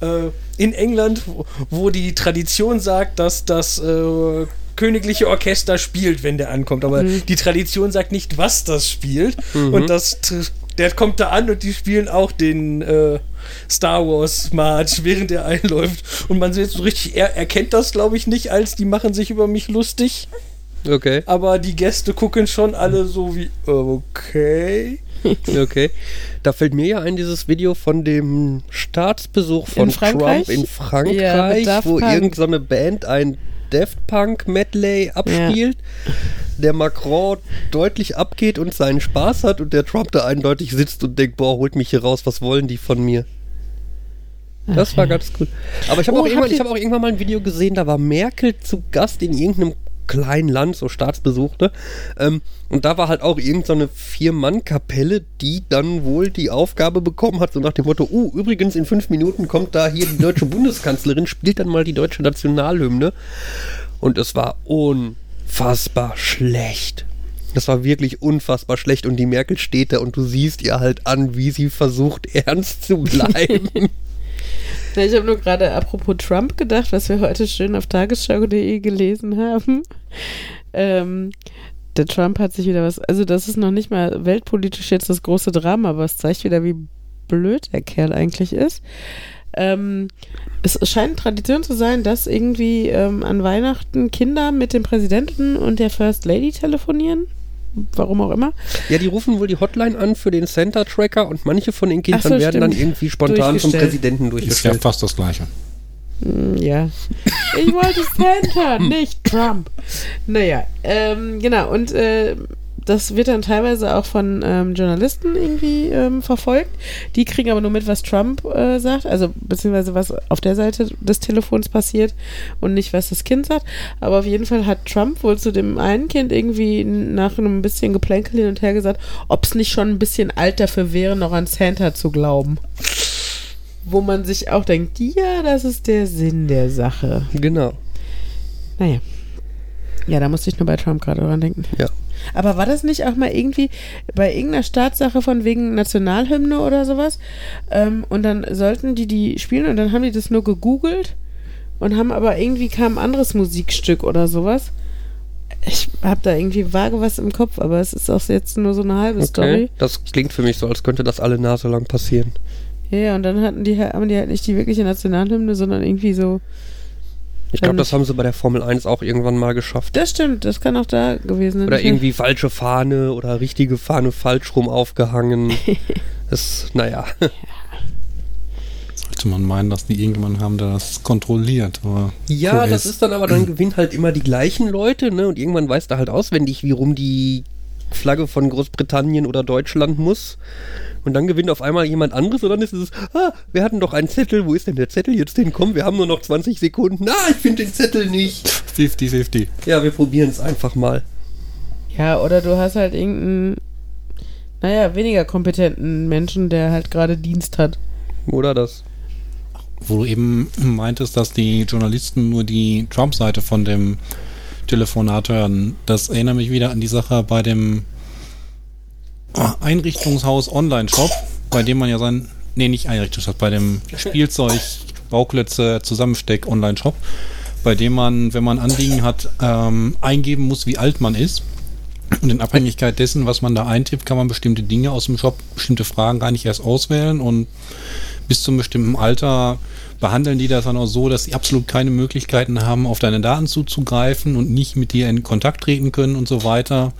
äh, 0.00 0.30
in 0.56 0.72
England, 0.72 1.22
wo, 1.26 1.44
wo 1.70 1.90
die 1.90 2.14
Tradition 2.14 2.80
sagt, 2.80 3.18
dass 3.18 3.44
das 3.44 3.78
äh, 3.78 4.46
königliche 4.76 5.28
Orchester 5.28 5.78
spielt, 5.78 6.22
wenn 6.22 6.36
der 6.38 6.50
ankommt, 6.50 6.84
aber 6.84 7.02
Mhm. 7.04 7.22
die 7.26 7.36
Tradition 7.36 7.92
sagt 7.92 8.10
nicht, 8.12 8.38
was 8.38 8.64
das 8.64 8.90
spielt 8.90 9.36
Mhm. 9.54 9.74
und 9.74 9.90
das 9.90 10.18
der 10.78 10.90
kommt 10.90 11.20
da 11.20 11.28
an 11.28 11.48
und 11.48 11.62
die 11.62 11.72
spielen 11.72 12.08
auch 12.08 12.32
den 12.32 12.82
äh, 12.82 13.20
Star 13.70 14.04
Wars 14.04 14.52
March, 14.52 15.04
während 15.04 15.30
er 15.30 15.44
einläuft. 15.44 16.04
Und 16.28 16.40
man 16.40 16.52
sieht 16.52 16.70
so 16.70 16.82
richtig, 16.82 17.14
er 17.16 17.36
erkennt 17.36 17.72
das, 17.72 17.92
glaube 17.92 18.16
ich, 18.16 18.26
nicht, 18.26 18.50
als 18.50 18.74
die 18.74 18.84
machen 18.84 19.14
sich 19.14 19.30
über 19.30 19.46
mich 19.46 19.68
lustig. 19.68 20.26
Okay, 20.90 21.22
Aber 21.26 21.60
die 21.60 21.76
Gäste 21.76 22.12
gucken 22.12 22.48
schon 22.48 22.74
alle 22.74 23.04
so 23.04 23.36
wie, 23.36 23.50
okay. 23.66 24.98
okay. 25.60 25.90
Da 26.42 26.52
fällt 26.52 26.74
mir 26.74 26.86
ja 26.86 26.98
ein 27.00 27.16
dieses 27.16 27.48
Video 27.48 27.74
von 27.74 28.04
dem 28.04 28.62
Staatsbesuch 28.70 29.68
von 29.68 29.88
In? 29.88 29.94
Trump 29.94 30.48
in 30.48 30.60
Ja, 30.60 30.66
Frankreich, 30.66 31.64
Daft 31.64 31.86
wo 31.88 31.98
irgendeine 31.98 32.60
Band 32.60 33.04
ein 33.04 33.36
Daft 33.70 34.06
Punk 34.06 34.46
Medley 34.46 35.10
abspielt, 35.14 35.78
der 36.58 36.72
Macron 36.72 37.38
deutlich 37.70 38.16
abgeht 38.16 38.58
und 38.58 38.72
seinen 38.72 39.00
Spaß 39.00 39.42
hat 39.44 39.60
und 39.60 39.72
der 39.72 39.84
Trump 39.84 40.12
da 40.12 40.24
eindeutig 40.26 40.70
sitzt 40.72 41.02
und 41.02 41.18
denkt, 41.18 41.36
boah, 41.36 41.56
holt 41.56 41.74
mich 41.74 41.90
hier 41.90 42.02
raus, 42.02 42.24
was 42.24 42.40
wollen 42.40 42.68
die 42.68 42.76
von 42.76 43.02
mir? 43.04 43.24
Das 44.66 44.96
war 44.96 45.06
ganz 45.06 45.30
cool. 45.38 45.48
Aber 45.88 46.00
ich 46.00 46.08
habe 46.08 46.18
Oh, 46.18 46.22
auch, 46.22 46.26
hab 46.26 46.66
auch 46.66 46.76
irgendwann 46.76 47.02
mal 47.02 47.08
ein 47.08 47.18
Video 47.18 47.40
gesehen, 47.40 47.74
da 47.74 47.86
war 47.86 47.98
Merkel 47.98 48.56
zu 48.58 48.82
Gast 48.92 49.22
in 49.22 49.36
irgendeinem 49.36 49.74
kleinen 50.06 50.48
Land, 50.48 50.76
so 50.76 50.88
Staatsbesuch, 50.88 51.58
ne? 51.58 51.70
Ähm, 52.18 52.42
und 52.68 52.84
da 52.84 52.98
war 52.98 53.08
halt 53.08 53.22
auch 53.22 53.38
irgendeine 53.38 53.86
so 53.86 53.90
Vier-Mann-Kapelle, 53.94 55.24
die 55.40 55.62
dann 55.68 56.04
wohl 56.04 56.30
die 56.30 56.50
Aufgabe 56.50 57.00
bekommen 57.00 57.40
hat, 57.40 57.52
so 57.52 57.60
nach 57.60 57.72
dem 57.72 57.84
Motto, 57.84 58.08
uh, 58.10 58.32
übrigens 58.34 58.74
in 58.74 58.84
fünf 58.84 59.10
Minuten 59.10 59.48
kommt 59.48 59.74
da 59.74 59.88
hier 59.88 60.06
die 60.06 60.18
deutsche 60.18 60.46
Bundeskanzlerin, 60.46 61.26
spielt 61.26 61.58
dann 61.58 61.68
mal 61.68 61.84
die 61.84 61.92
deutsche 61.92 62.22
Nationalhymne. 62.22 63.12
Und 64.00 64.18
es 64.18 64.34
war 64.34 64.56
unfassbar 64.64 66.16
schlecht. 66.16 67.06
Das 67.54 67.68
war 67.68 67.84
wirklich 67.84 68.20
unfassbar 68.20 68.76
schlecht 68.76 69.06
und 69.06 69.16
die 69.16 69.26
Merkel 69.26 69.56
steht 69.56 69.92
da 69.92 69.98
und 70.00 70.16
du 70.16 70.24
siehst 70.24 70.60
ihr 70.62 70.80
halt 70.80 71.06
an, 71.06 71.36
wie 71.36 71.52
sie 71.52 71.70
versucht, 71.70 72.26
ernst 72.34 72.84
zu 72.84 72.98
bleiben. 73.02 73.90
Ja, 74.96 75.04
ich 75.04 75.14
habe 75.14 75.26
nur 75.26 75.38
gerade 75.38 75.72
apropos 75.72 76.16
Trump 76.18 76.56
gedacht, 76.56 76.92
was 76.92 77.08
wir 77.08 77.20
heute 77.20 77.46
schön 77.48 77.74
auf 77.74 77.86
tagesschau.de 77.86 78.78
gelesen 78.80 79.36
haben. 79.36 79.82
Ähm, 80.72 81.30
der 81.96 82.06
Trump 82.06 82.38
hat 82.38 82.52
sich 82.52 82.66
wieder 82.66 82.82
was, 82.84 82.98
also 82.98 83.24
das 83.24 83.48
ist 83.48 83.56
noch 83.56 83.70
nicht 83.70 83.90
mal 83.90 84.24
weltpolitisch 84.24 84.90
jetzt 84.90 85.10
das 85.10 85.22
große 85.22 85.52
Drama, 85.52 85.90
aber 85.90 86.04
es 86.04 86.16
zeigt 86.16 86.44
wieder, 86.44 86.62
wie 86.62 86.76
blöd 87.28 87.72
der 87.72 87.82
Kerl 87.82 88.12
eigentlich 88.12 88.52
ist. 88.52 88.82
Ähm, 89.56 90.08
es 90.62 90.78
scheint 90.82 91.18
Tradition 91.18 91.62
zu 91.62 91.74
sein, 91.74 92.02
dass 92.02 92.26
irgendwie 92.26 92.88
ähm, 92.88 93.22
an 93.22 93.42
Weihnachten 93.42 94.10
Kinder 94.10 94.50
mit 94.52 94.72
dem 94.72 94.82
Präsidenten 94.82 95.56
und 95.56 95.78
der 95.78 95.90
First 95.90 96.24
Lady 96.24 96.50
telefonieren. 96.50 97.26
Warum 97.96 98.20
auch 98.20 98.30
immer. 98.30 98.52
Ja, 98.88 98.98
die 98.98 99.06
rufen 99.06 99.38
wohl 99.40 99.46
die 99.48 99.56
Hotline 99.58 99.98
an 99.98 100.14
für 100.14 100.30
den 100.30 100.46
Center-Tracker 100.46 101.26
und 101.28 101.44
manche 101.44 101.72
von 101.72 101.90
den 101.90 102.02
Kindern 102.02 102.22
so, 102.22 102.30
werden 102.38 102.60
dann 102.60 102.72
stimmt. 102.72 102.82
irgendwie 102.88 103.10
spontan 103.10 103.36
zum 103.58 103.72
Durchgestellt. 103.72 103.82
Präsidenten 103.82 104.24
Ist 104.26 104.32
ja 104.32 104.38
durchgestellt. 104.38 104.82
fast 104.82 105.02
das 105.02 105.16
Gleiche. 105.16 105.46
Hm, 106.22 106.56
Ja. 106.56 106.88
Ich 107.58 107.72
wollte 107.72 108.00
Center, 108.16 108.78
nicht 108.78 109.24
Trump. 109.24 109.70
Naja, 110.26 110.66
ähm, 110.84 111.40
genau. 111.40 111.72
Und 111.72 111.92
äh, 111.92 112.36
das 112.84 113.16
wird 113.16 113.28
dann 113.28 113.42
teilweise 113.42 113.96
auch 113.96 114.04
von 114.04 114.42
ähm, 114.44 114.74
Journalisten 114.74 115.36
irgendwie 115.36 115.88
ähm, 115.88 116.22
verfolgt. 116.22 116.70
Die 117.16 117.24
kriegen 117.24 117.50
aber 117.50 117.60
nur 117.60 117.70
mit, 117.70 117.86
was 117.86 118.02
Trump 118.02 118.44
äh, 118.44 118.78
sagt, 118.78 119.06
also 119.06 119.32
beziehungsweise 119.36 119.94
was 119.94 120.12
auf 120.28 120.40
der 120.40 120.54
Seite 120.54 120.88
des 121.00 121.20
Telefons 121.20 121.68
passiert 121.68 122.14
und 122.60 122.74
nicht, 122.74 122.92
was 122.92 123.08
das 123.08 123.24
Kind 123.24 123.46
sagt. 123.46 123.64
Aber 124.00 124.18
auf 124.18 124.26
jeden 124.26 124.46
Fall 124.46 124.66
hat 124.66 124.86
Trump 124.86 125.22
wohl 125.22 125.38
zu 125.38 125.52
dem 125.52 125.78
einen 125.78 126.08
Kind 126.08 126.32
irgendwie 126.32 126.84
nach 126.84 127.38
einem 127.38 127.62
bisschen 127.62 127.92
Geplänkel 127.92 128.40
hin 128.40 128.48
und 128.48 128.62
her 128.62 128.74
gesagt, 128.74 129.00
ob 129.28 129.44
es 129.44 129.54
nicht 129.54 129.72
schon 129.72 129.90
ein 129.90 129.98
bisschen 129.98 130.30
alt 130.30 130.60
dafür 130.60 130.92
wäre, 130.92 131.16
noch 131.16 131.32
an 131.32 131.46
Santa 131.46 131.94
zu 131.94 132.10
glauben. 132.10 132.58
Wo 133.86 134.00
man 134.00 134.24
sich 134.24 134.50
auch 134.50 134.64
denkt, 134.64 134.98
ja, 134.98 135.42
das 135.42 135.64
ist 135.64 135.86
der 135.86 136.06
Sinn 136.06 136.48
der 136.48 136.70
Sache. 136.70 137.26
Genau. 137.34 137.74
Naja. 138.78 139.00
Ja, 140.06 140.20
da 140.20 140.28
musste 140.28 140.50
ich 140.50 140.58
nur 140.58 140.66
bei 140.66 140.76
Trump 140.76 141.02
gerade 141.02 141.20
dran 141.20 141.40
denken. 141.40 141.64
Ja. 141.78 141.88
Aber 142.32 142.56
war 142.56 142.66
das 142.66 142.82
nicht 142.82 143.04
auch 143.04 143.16
mal 143.16 143.30
irgendwie 143.30 143.70
bei 144.14 144.34
irgendeiner 144.34 144.62
Staatssache 144.62 145.20
von 145.20 145.44
wegen 145.44 145.74
Nationalhymne 145.74 146.60
oder 146.60 146.84
sowas? 146.84 147.18
Ähm, 147.70 148.04
und 148.08 148.22
dann 148.22 148.46
sollten 148.50 148.94
die 148.94 149.06
die 149.06 149.38
spielen 149.38 149.66
und 149.66 149.76
dann 149.76 149.92
haben 149.92 150.02
die 150.02 150.12
das 150.12 150.30
nur 150.30 150.42
gegoogelt 150.44 151.16
und 151.78 151.96
haben 151.96 152.12
aber 152.12 152.38
irgendwie 152.38 152.68
kam 152.68 152.98
ein 152.98 153.04
anderes 153.04 153.34
Musikstück 153.34 154.02
oder 154.04 154.28
sowas. 154.28 154.72
Ich 155.66 155.88
habe 156.02 156.20
da 156.22 156.34
irgendwie 156.34 156.72
vage 156.72 157.00
was 157.00 157.18
im 157.18 157.32
Kopf, 157.32 157.58
aber 157.58 157.80
es 157.80 157.92
ist 157.92 158.10
auch 158.10 158.22
jetzt 158.28 158.58
nur 158.58 158.74
so 158.74 158.82
eine 158.82 158.96
halbe 158.96 159.18
Okay. 159.18 159.26
Story. 159.28 159.70
Das 159.78 160.04
klingt 160.04 160.32
für 160.32 160.42
mich 160.42 160.58
so, 160.58 160.68
als 160.68 160.82
könnte 160.82 161.04
das 161.04 161.20
alle 161.20 161.38
Nase 161.38 161.68
lang 161.68 161.84
passieren. 161.84 162.32
Ja, 162.90 163.14
und 163.14 163.22
dann 163.22 163.40
hatten 163.42 163.64
die, 163.64 163.78
haben 163.80 164.08
die 164.08 164.16
halt 164.16 164.28
nicht 164.28 164.46
die 164.46 164.56
wirkliche 164.56 164.84
Nationalhymne, 164.84 165.54
sondern 165.54 165.82
irgendwie 165.82 166.14
so. 166.14 166.40
Ich 167.54 167.60
glaube, 167.60 167.76
das 167.76 167.92
haben 167.92 168.04
sie 168.04 168.12
bei 168.14 168.24
der 168.24 168.32
Formel 168.32 168.64
1 168.64 168.84
auch 168.84 169.00
irgendwann 169.00 169.36
mal 169.36 169.54
geschafft. 169.54 169.94
Das 169.96 170.10
stimmt, 170.10 170.44
das 170.44 170.60
kann 170.60 170.76
auch 170.76 170.86
da 170.86 171.16
gewesen 171.16 171.60
sein. 171.60 171.68
Oder 171.68 171.80
irgendwie 171.80 172.12
falsche 172.12 172.50
Fahne 172.50 173.12
oder 173.12 173.40
richtige 173.40 173.78
Fahne 173.78 174.10
falsch 174.10 174.54
rum 174.56 174.68
aufgehangen. 174.68 175.52
Das, 176.30 176.68
naja. 176.72 177.04
Sollte 178.94 179.28
man 179.28 179.42
meinen, 179.42 179.68
dass 179.68 179.86
die 179.86 179.92
irgendjemanden 179.92 180.40
haben, 180.40 180.56
der 180.56 180.72
das 180.72 181.02
kontrolliert. 181.02 181.80
Aber 181.84 182.14
Ja, 182.28 182.66
das 182.66 182.86
ist 182.86 183.02
dann 183.02 183.12
aber, 183.12 183.26
dann 183.26 183.44
gewinnen 183.44 183.76
halt 183.76 183.92
immer 183.92 184.10
die 184.10 184.22
gleichen 184.22 184.68
Leute, 184.68 185.12
ne? 185.12 185.28
Und 185.28 185.38
irgendwann 185.38 185.68
weißt 185.68 185.90
du 185.90 185.98
halt 185.98 186.08
auswendig, 186.08 186.64
wie 186.64 186.70
rum 186.70 186.94
die 186.94 187.44
Flagge 187.94 188.26
von 188.26 188.50
Großbritannien 188.50 189.26
oder 189.26 189.42
Deutschland 189.42 189.98
muss. 189.98 190.38
Und 191.04 191.12
dann 191.14 191.26
gewinnt 191.26 191.50
auf 191.50 191.60
einmal 191.60 191.84
jemand 191.84 192.12
anderes 192.12 192.42
und 192.42 192.50
dann 192.50 192.62
ist 192.62 192.72
es, 192.72 192.90
ah, 193.12 193.32
wir 193.52 193.62
hatten 193.62 193.80
doch 193.80 193.92
einen 193.92 194.08
Zettel, 194.08 194.46
wo 194.46 194.54
ist 194.54 194.66
denn 194.66 194.76
der 194.76 194.88
Zettel 194.88 195.14
jetzt 195.14 195.36
hin? 195.36 195.52
Komm, 195.52 195.74
wir 195.74 195.84
haben 195.84 195.98
nur 195.98 196.06
noch 196.06 196.22
20 196.22 196.58
Sekunden. 196.58 197.08
Ah, 197.08 197.30
ich 197.30 197.36
finde 197.36 197.64
den 197.64 197.72
Zettel 197.72 198.06
nicht. 198.06 198.48
50-50. 198.48 199.48
Ja, 199.66 199.82
wir 199.82 199.90
probieren 199.90 200.30
es 200.30 200.40
einfach 200.40 200.74
mal. 200.74 201.02
Ja, 201.96 202.20
oder 202.20 202.40
du 202.40 202.56
hast 202.56 202.76
halt 202.76 202.94
irgendeinen, 202.94 203.56
naja, 204.62 204.94
weniger 204.94 205.24
kompetenten 205.24 206.08
Menschen, 206.08 206.48
der 206.48 206.72
halt 206.72 206.90
gerade 206.90 207.16
Dienst 207.18 207.58
hat. 207.58 207.78
Oder 208.26 208.54
das? 208.54 208.82
Wo 209.80 209.98
du 209.98 210.04
eben 210.06 210.48
meintest, 210.56 211.16
dass 211.16 211.32
die 211.32 211.62
Journalisten 211.62 212.30
nur 212.30 212.44
die 212.44 212.86
Trump-Seite 212.88 213.42
von 213.42 213.64
dem 213.66 213.98
Telefonat 214.66 215.28
hören. 215.28 215.76
Das 215.86 216.08
erinnert 216.08 216.36
mich 216.36 216.50
wieder 216.50 216.70
an 216.70 216.80
die 216.80 216.86
Sache 216.86 217.22
bei 217.22 217.42
dem 217.42 217.84
Einrichtungshaus 219.60 220.50
Online-Shop, 220.50 221.10
bei 221.50 221.62
dem 221.62 221.78
man 221.78 221.88
ja 221.88 221.98
sein, 221.98 222.28
nee, 222.54 222.68
nicht 222.68 222.88
Einrichtungshaus, 222.88 223.34
bei 223.34 223.50
dem 223.50 223.80
Spielzeug, 223.96 224.60
Bauklötze, 225.10 225.80
Zusammensteck 225.82 226.46
Online-Shop, 226.46 226.94
bei 227.62 227.74
dem 227.74 227.94
man, 227.94 228.32
wenn 228.34 228.44
man 228.44 228.58
Anliegen 228.58 229.02
hat, 229.02 229.28
ähm, 229.40 229.96
eingeben 230.00 230.44
muss, 230.44 230.66
wie 230.66 230.78
alt 230.78 231.00
man 231.00 231.14
ist. 231.14 231.42
Und 232.22 232.30
in 232.30 232.40
Abhängigkeit 232.40 232.98
dessen, 232.98 233.26
was 233.26 233.42
man 233.42 233.54
da 233.54 233.66
eintippt, 233.66 234.06
kann 234.06 234.16
man 234.16 234.28
bestimmte 234.28 234.62
Dinge 234.62 234.92
aus 234.92 235.06
dem 235.06 235.18
Shop, 235.18 235.38
bestimmte 235.54 235.84
Fragen 235.84 236.20
gar 236.20 236.30
nicht 236.30 236.44
erst 236.44 236.62
auswählen 236.62 237.20
und 237.20 237.48
bis 238.28 238.42
zum 238.42 238.56
bestimmten 238.56 238.96
Alter 238.96 239.58
behandeln 240.04 240.38
die 240.38 240.48
das 240.48 240.64
dann 240.64 240.76
auch 240.76 240.84
so, 240.84 241.08
dass 241.08 241.24
sie 241.24 241.32
absolut 241.32 241.66
keine 241.66 241.90
Möglichkeiten 241.90 242.60
haben, 242.60 242.86
auf 242.86 242.98
deine 242.98 243.22
Daten 243.22 243.46
zuzugreifen 243.46 244.36
und 244.36 244.50
nicht 244.50 244.76
mit 244.76 244.92
dir 244.92 245.08
in 245.08 245.22
Kontakt 245.22 245.62
treten 245.62 245.92
können 245.92 246.14
und 246.14 246.28
so 246.28 246.44
weiter. 246.44 246.92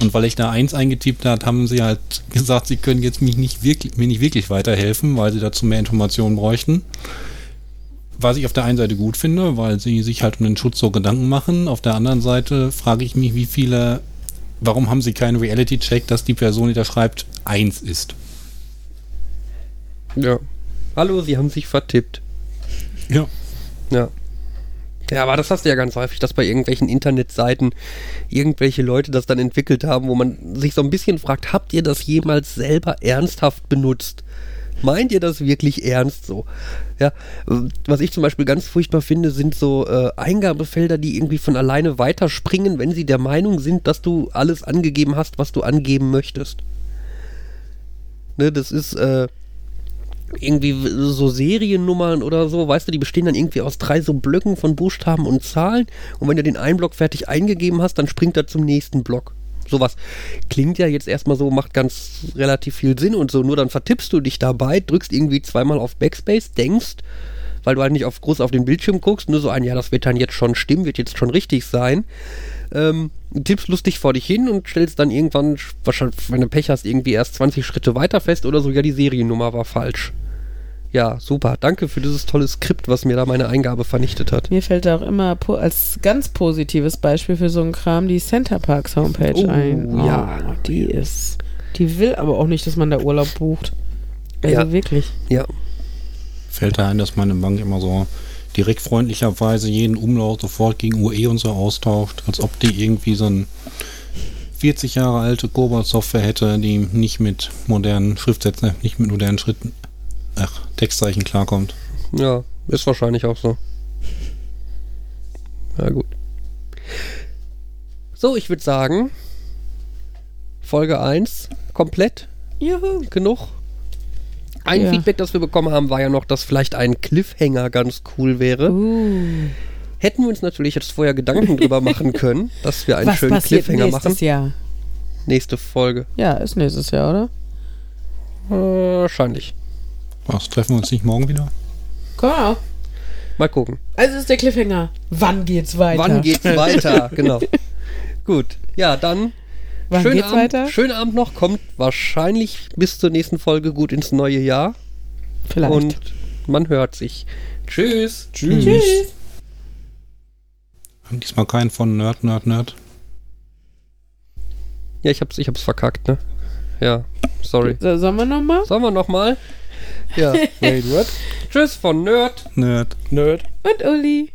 Und 0.00 0.12
weil 0.12 0.24
ich 0.24 0.34
da 0.34 0.50
eins 0.50 0.74
eingetippt 0.74 1.24
habe, 1.24 1.46
haben 1.46 1.68
sie 1.68 1.82
halt 1.82 2.00
gesagt, 2.30 2.66
sie 2.66 2.76
können 2.76 3.00
jetzt 3.00 3.22
mich 3.22 3.36
nicht 3.36 3.62
wirklich, 3.62 3.96
mir 3.96 4.08
nicht 4.08 4.20
wirklich 4.20 4.50
weiterhelfen, 4.50 5.16
weil 5.16 5.32
sie 5.32 5.38
dazu 5.38 5.66
mehr 5.66 5.78
Informationen 5.78 6.34
bräuchten. 6.34 6.82
Was 8.18 8.36
ich 8.36 8.44
auf 8.44 8.52
der 8.52 8.64
einen 8.64 8.76
Seite 8.76 8.96
gut 8.96 9.16
finde, 9.16 9.56
weil 9.56 9.78
sie 9.78 10.02
sich 10.02 10.24
halt 10.24 10.40
um 10.40 10.46
den 10.46 10.56
Schutz 10.56 10.80
so 10.80 10.90
Gedanken 10.90 11.28
machen. 11.28 11.68
Auf 11.68 11.80
der 11.80 11.94
anderen 11.94 12.20
Seite 12.20 12.72
frage 12.72 13.04
ich 13.04 13.14
mich, 13.14 13.36
wie 13.36 13.46
viele, 13.46 14.00
warum 14.58 14.90
haben 14.90 15.00
sie 15.00 15.12
keinen 15.12 15.36
Reality-Check, 15.36 16.08
dass 16.08 16.24
die 16.24 16.34
Person, 16.34 16.66
die 16.66 16.74
da 16.74 16.84
schreibt, 16.84 17.24
eins 17.44 17.80
ist? 17.82 18.16
Ja. 20.16 20.40
Hallo, 20.96 21.20
Sie 21.20 21.36
haben 21.36 21.50
sich 21.50 21.68
vertippt. 21.68 22.20
Ja. 23.08 23.26
Ja. 23.90 24.08
Ja, 25.10 25.22
aber 25.22 25.38
das 25.38 25.50
hast 25.50 25.64
du 25.64 25.70
ja 25.70 25.74
ganz 25.74 25.96
häufig, 25.96 26.18
dass 26.18 26.34
bei 26.34 26.44
irgendwelchen 26.44 26.88
Internetseiten 26.88 27.74
irgendwelche 28.28 28.82
Leute 28.82 29.10
das 29.10 29.24
dann 29.24 29.38
entwickelt 29.38 29.84
haben, 29.84 30.06
wo 30.08 30.14
man 30.14 30.54
sich 30.54 30.74
so 30.74 30.82
ein 30.82 30.90
bisschen 30.90 31.18
fragt, 31.18 31.52
habt 31.52 31.72
ihr 31.72 31.82
das 31.82 32.04
jemals 32.04 32.54
selber 32.54 32.96
ernsthaft 33.02 33.68
benutzt? 33.70 34.22
Meint 34.82 35.10
ihr 35.10 35.18
das 35.18 35.40
wirklich 35.40 35.84
ernst 35.84 36.26
so? 36.26 36.44
Ja, 36.98 37.12
was 37.86 38.00
ich 38.00 38.12
zum 38.12 38.22
Beispiel 38.22 38.44
ganz 38.44 38.68
furchtbar 38.68 39.00
finde, 39.00 39.30
sind 39.30 39.54
so 39.54 39.86
äh, 39.86 40.10
Eingabefelder, 40.16 40.98
die 40.98 41.16
irgendwie 41.16 41.38
von 41.38 41.56
alleine 41.56 41.98
weiterspringen, 41.98 42.78
wenn 42.78 42.92
sie 42.92 43.06
der 43.06 43.18
Meinung 43.18 43.60
sind, 43.60 43.86
dass 43.86 44.02
du 44.02 44.28
alles 44.32 44.62
angegeben 44.62 45.16
hast, 45.16 45.38
was 45.38 45.52
du 45.52 45.62
angeben 45.62 46.10
möchtest. 46.10 46.58
Ne, 48.36 48.52
das 48.52 48.70
ist, 48.70 48.94
äh, 48.94 49.26
irgendwie 50.40 50.76
so 50.96 51.28
Seriennummern 51.28 52.22
oder 52.22 52.48
so, 52.48 52.68
weißt 52.68 52.88
du, 52.88 52.92
die 52.92 52.98
bestehen 52.98 53.26
dann 53.26 53.34
irgendwie 53.34 53.60
aus 53.60 53.78
drei 53.78 54.00
so 54.00 54.14
Blöcken 54.14 54.56
von 54.56 54.76
Buchstaben 54.76 55.26
und 55.26 55.42
Zahlen 55.42 55.86
und 56.18 56.28
wenn 56.28 56.36
du 56.36 56.42
den 56.42 56.56
einen 56.56 56.76
Block 56.76 56.94
fertig 56.94 57.28
eingegeben 57.28 57.82
hast, 57.82 57.94
dann 57.94 58.08
springt 58.08 58.36
er 58.36 58.46
zum 58.46 58.64
nächsten 58.64 59.02
Block. 59.02 59.34
Sowas 59.68 59.96
klingt 60.48 60.78
ja 60.78 60.86
jetzt 60.86 61.08
erstmal 61.08 61.36
so, 61.36 61.50
macht 61.50 61.74
ganz 61.74 62.26
relativ 62.34 62.76
viel 62.76 62.98
Sinn 62.98 63.14
und 63.14 63.30
so, 63.30 63.42
nur 63.42 63.56
dann 63.56 63.68
vertippst 63.68 64.12
du 64.12 64.20
dich 64.20 64.38
dabei, 64.38 64.80
drückst 64.80 65.12
irgendwie 65.12 65.42
zweimal 65.42 65.78
auf 65.78 65.96
Backspace, 65.96 66.52
denkst, 66.52 66.96
weil 67.64 67.74
du 67.74 67.82
halt 67.82 67.92
nicht 67.92 68.04
auf, 68.04 68.20
groß 68.20 68.40
auf 68.40 68.50
den 68.50 68.64
Bildschirm 68.64 69.00
guckst, 69.00 69.28
nur 69.28 69.40
so 69.40 69.50
ein, 69.50 69.64
ja, 69.64 69.74
das 69.74 69.92
wird 69.92 70.06
dann 70.06 70.16
jetzt 70.16 70.32
schon 70.32 70.54
stimmen, 70.54 70.84
wird 70.84 70.98
jetzt 70.98 71.18
schon 71.18 71.30
richtig 71.30 71.66
sein. 71.66 72.04
Ähm, 72.72 73.10
tippst 73.44 73.68
lustig 73.68 73.98
vor 73.98 74.12
dich 74.12 74.24
hin 74.26 74.48
und 74.48 74.66
stellst 74.68 74.98
dann 74.98 75.10
irgendwann, 75.10 75.56
wahrscheinlich, 75.84 76.16
wenn 76.30 76.40
du 76.40 76.48
Pech 76.48 76.70
hast, 76.70 76.84
irgendwie 76.86 77.12
erst 77.12 77.34
20 77.34 77.64
Schritte 77.64 77.94
weiter 77.94 78.20
fest 78.20 78.46
oder 78.46 78.60
so, 78.60 78.70
ja, 78.70 78.82
die 78.82 78.92
Seriennummer 78.92 79.52
war 79.52 79.64
falsch. 79.64 80.12
Ja, 80.90 81.18
super. 81.20 81.56
Danke 81.60 81.86
für 81.88 82.00
dieses 82.00 82.24
tolle 82.24 82.48
Skript, 82.48 82.88
was 82.88 83.04
mir 83.04 83.14
da 83.14 83.26
meine 83.26 83.48
Eingabe 83.48 83.84
vernichtet 83.84 84.32
hat. 84.32 84.50
Mir 84.50 84.62
fällt 84.62 84.86
da 84.86 84.96
auch 84.96 85.02
immer 85.02 85.36
als 85.48 85.98
ganz 86.00 86.28
positives 86.30 86.96
Beispiel 86.96 87.36
für 87.36 87.50
so 87.50 87.60
einen 87.60 87.72
Kram 87.72 88.08
die 88.08 88.18
Center 88.20 88.58
Parks 88.58 88.96
Homepage 88.96 89.34
Oh, 89.36 89.48
ein. 89.48 89.98
ja. 90.06 90.38
Oh, 90.48 90.54
die 90.66 90.84
ist. 90.84 91.38
Die 91.76 91.98
will 91.98 92.14
aber 92.14 92.38
auch 92.38 92.46
nicht, 92.46 92.66
dass 92.66 92.76
man 92.76 92.90
da 92.90 93.00
Urlaub 93.00 93.28
bucht. 93.38 93.72
Also 94.42 94.54
Ja. 94.62 94.72
wirklich. 94.72 95.10
Ja. 95.28 95.44
Fällt 96.50 96.78
da 96.78 96.88
ein, 96.88 96.96
dass 96.98 97.16
meine 97.16 97.34
Bank 97.34 97.60
immer 97.60 97.80
so 97.82 98.06
direkt 98.58 98.80
freundlicherweise 98.80 99.70
jeden 99.70 99.96
Umlaut 99.96 100.40
sofort 100.40 100.78
gegen 100.78 101.02
UE 101.02 101.30
und 101.30 101.38
so 101.38 101.50
austauscht, 101.50 102.24
als 102.26 102.40
ob 102.40 102.58
die 102.58 102.82
irgendwie 102.82 103.14
so 103.14 103.26
ein 103.26 103.46
40 104.58 104.96
Jahre 104.96 105.20
alte 105.20 105.48
Cobalt-Software 105.48 106.20
hätte, 106.20 106.58
die 106.58 106.78
nicht 106.78 107.20
mit 107.20 107.50
modernen 107.68 108.16
Schriftsätzen, 108.16 108.74
nicht 108.82 108.98
mit 108.98 109.10
modernen 109.10 109.38
Schritten, 109.38 109.72
ach, 110.34 110.66
Textzeichen 110.76 111.22
klarkommt. 111.22 111.74
Ja, 112.12 112.42
ist 112.66 112.86
wahrscheinlich 112.88 113.24
auch 113.24 113.36
so. 113.36 113.56
Ja, 115.78 115.90
gut. 115.90 116.06
So, 118.12 118.34
ich 118.34 118.48
würde 118.48 118.62
sagen, 118.62 119.12
Folge 120.60 121.00
1 121.00 121.48
komplett 121.72 122.28
Juhu. 122.58 123.02
genug. 123.08 123.46
Ein 124.68 124.82
Ja. 124.82 124.90
Feedback, 124.90 125.16
das 125.16 125.32
wir 125.32 125.40
bekommen 125.40 125.72
haben, 125.72 125.90
war 125.90 126.00
ja 126.00 126.08
noch, 126.08 126.24
dass 126.24 126.44
vielleicht 126.44 126.74
ein 126.74 127.00
Cliffhanger 127.00 127.70
ganz 127.70 128.02
cool 128.16 128.38
wäre. 128.38 128.70
Uh, 128.70 129.48
Hätten 129.98 130.22
wir 130.22 130.28
uns 130.28 130.42
natürlich 130.42 130.74
jetzt 130.76 130.92
vorher 130.92 131.14
Gedanken 131.14 131.56
drüber 131.56 131.80
machen 131.82 132.12
können, 132.12 132.50
dass 132.62 132.86
wir 132.86 132.98
einen 132.98 133.08
was 133.08 133.18
schönen 133.18 133.32
passiert 133.32 133.64
Cliffhanger 133.64 133.86
nächstes 133.90 134.12
machen. 134.12 134.24
Jahr? 134.24 134.52
Nächste 135.26 135.56
Folge. 135.56 136.06
Ja, 136.16 136.34
ist 136.34 136.56
nächstes 136.56 136.90
Jahr, 136.90 137.10
oder? 137.10 137.28
Äh, 138.50 139.00
wahrscheinlich. 139.02 139.54
Was, 140.26 140.48
treffen 140.48 140.70
wir 140.70 140.76
uns 140.78 140.90
nicht 140.90 141.04
morgen 141.04 141.28
wieder? 141.28 141.48
Komm 142.16 142.30
mal. 142.30 142.56
Mal 143.38 143.48
gucken. 143.48 143.78
Also 143.96 144.16
ist 144.16 144.28
der 144.28 144.36
Cliffhanger. 144.36 144.90
Wann 145.10 145.44
geht's 145.44 145.78
weiter? 145.78 146.02
Wann 146.02 146.22
geht's 146.22 146.44
weiter? 146.44 147.10
genau. 147.14 147.40
Gut. 148.24 148.58
Ja, 148.76 148.96
dann 148.96 149.32
Wann 149.90 150.02
schönen, 150.02 150.14
geht's 150.16 150.28
Abend, 150.28 150.42
weiter? 150.42 150.68
schönen 150.68 150.92
Abend 150.92 151.14
noch. 151.14 151.34
Kommt 151.34 151.60
wahrscheinlich 151.76 152.68
bis 152.76 152.98
zur 152.98 153.10
nächsten 153.10 153.38
Folge 153.38 153.72
gut 153.72 153.92
ins 153.92 154.12
neue 154.12 154.38
Jahr. 154.38 154.74
Vielleicht. 155.48 155.72
Und 155.72 155.96
man 156.46 156.68
hört 156.68 156.94
sich. 156.94 157.26
Tschüss. 157.66 158.28
Tschüss. 158.32 158.64
Tschüss. 158.64 159.12
Haben 161.04 161.20
diesmal 161.20 161.46
keinen 161.46 161.70
von 161.70 161.96
Nerd, 161.96 162.22
Nerd, 162.22 162.46
Nerd. 162.46 162.74
Ja, 165.02 165.10
ich 165.10 165.20
hab's, 165.20 165.38
ich 165.38 165.48
hab's 165.48 165.62
verkackt, 165.62 166.08
ne? 166.08 166.18
Ja, 166.80 167.04
sorry. 167.42 167.76
So, 167.80 167.96
sollen 167.96 168.16
wir 168.16 168.24
nochmal? 168.26 168.64
Sollen 168.66 168.82
wir 168.82 168.90
nochmal? 168.90 169.36
Ja. 170.16 170.32
Wait, 170.60 170.90
what? 170.90 171.06
Tschüss 171.50 171.74
von 171.74 172.02
Nerd. 172.02 172.44
Nerd. 172.56 172.96
Nerd. 173.10 173.44
Und 173.62 173.84
Uli. 173.86 174.32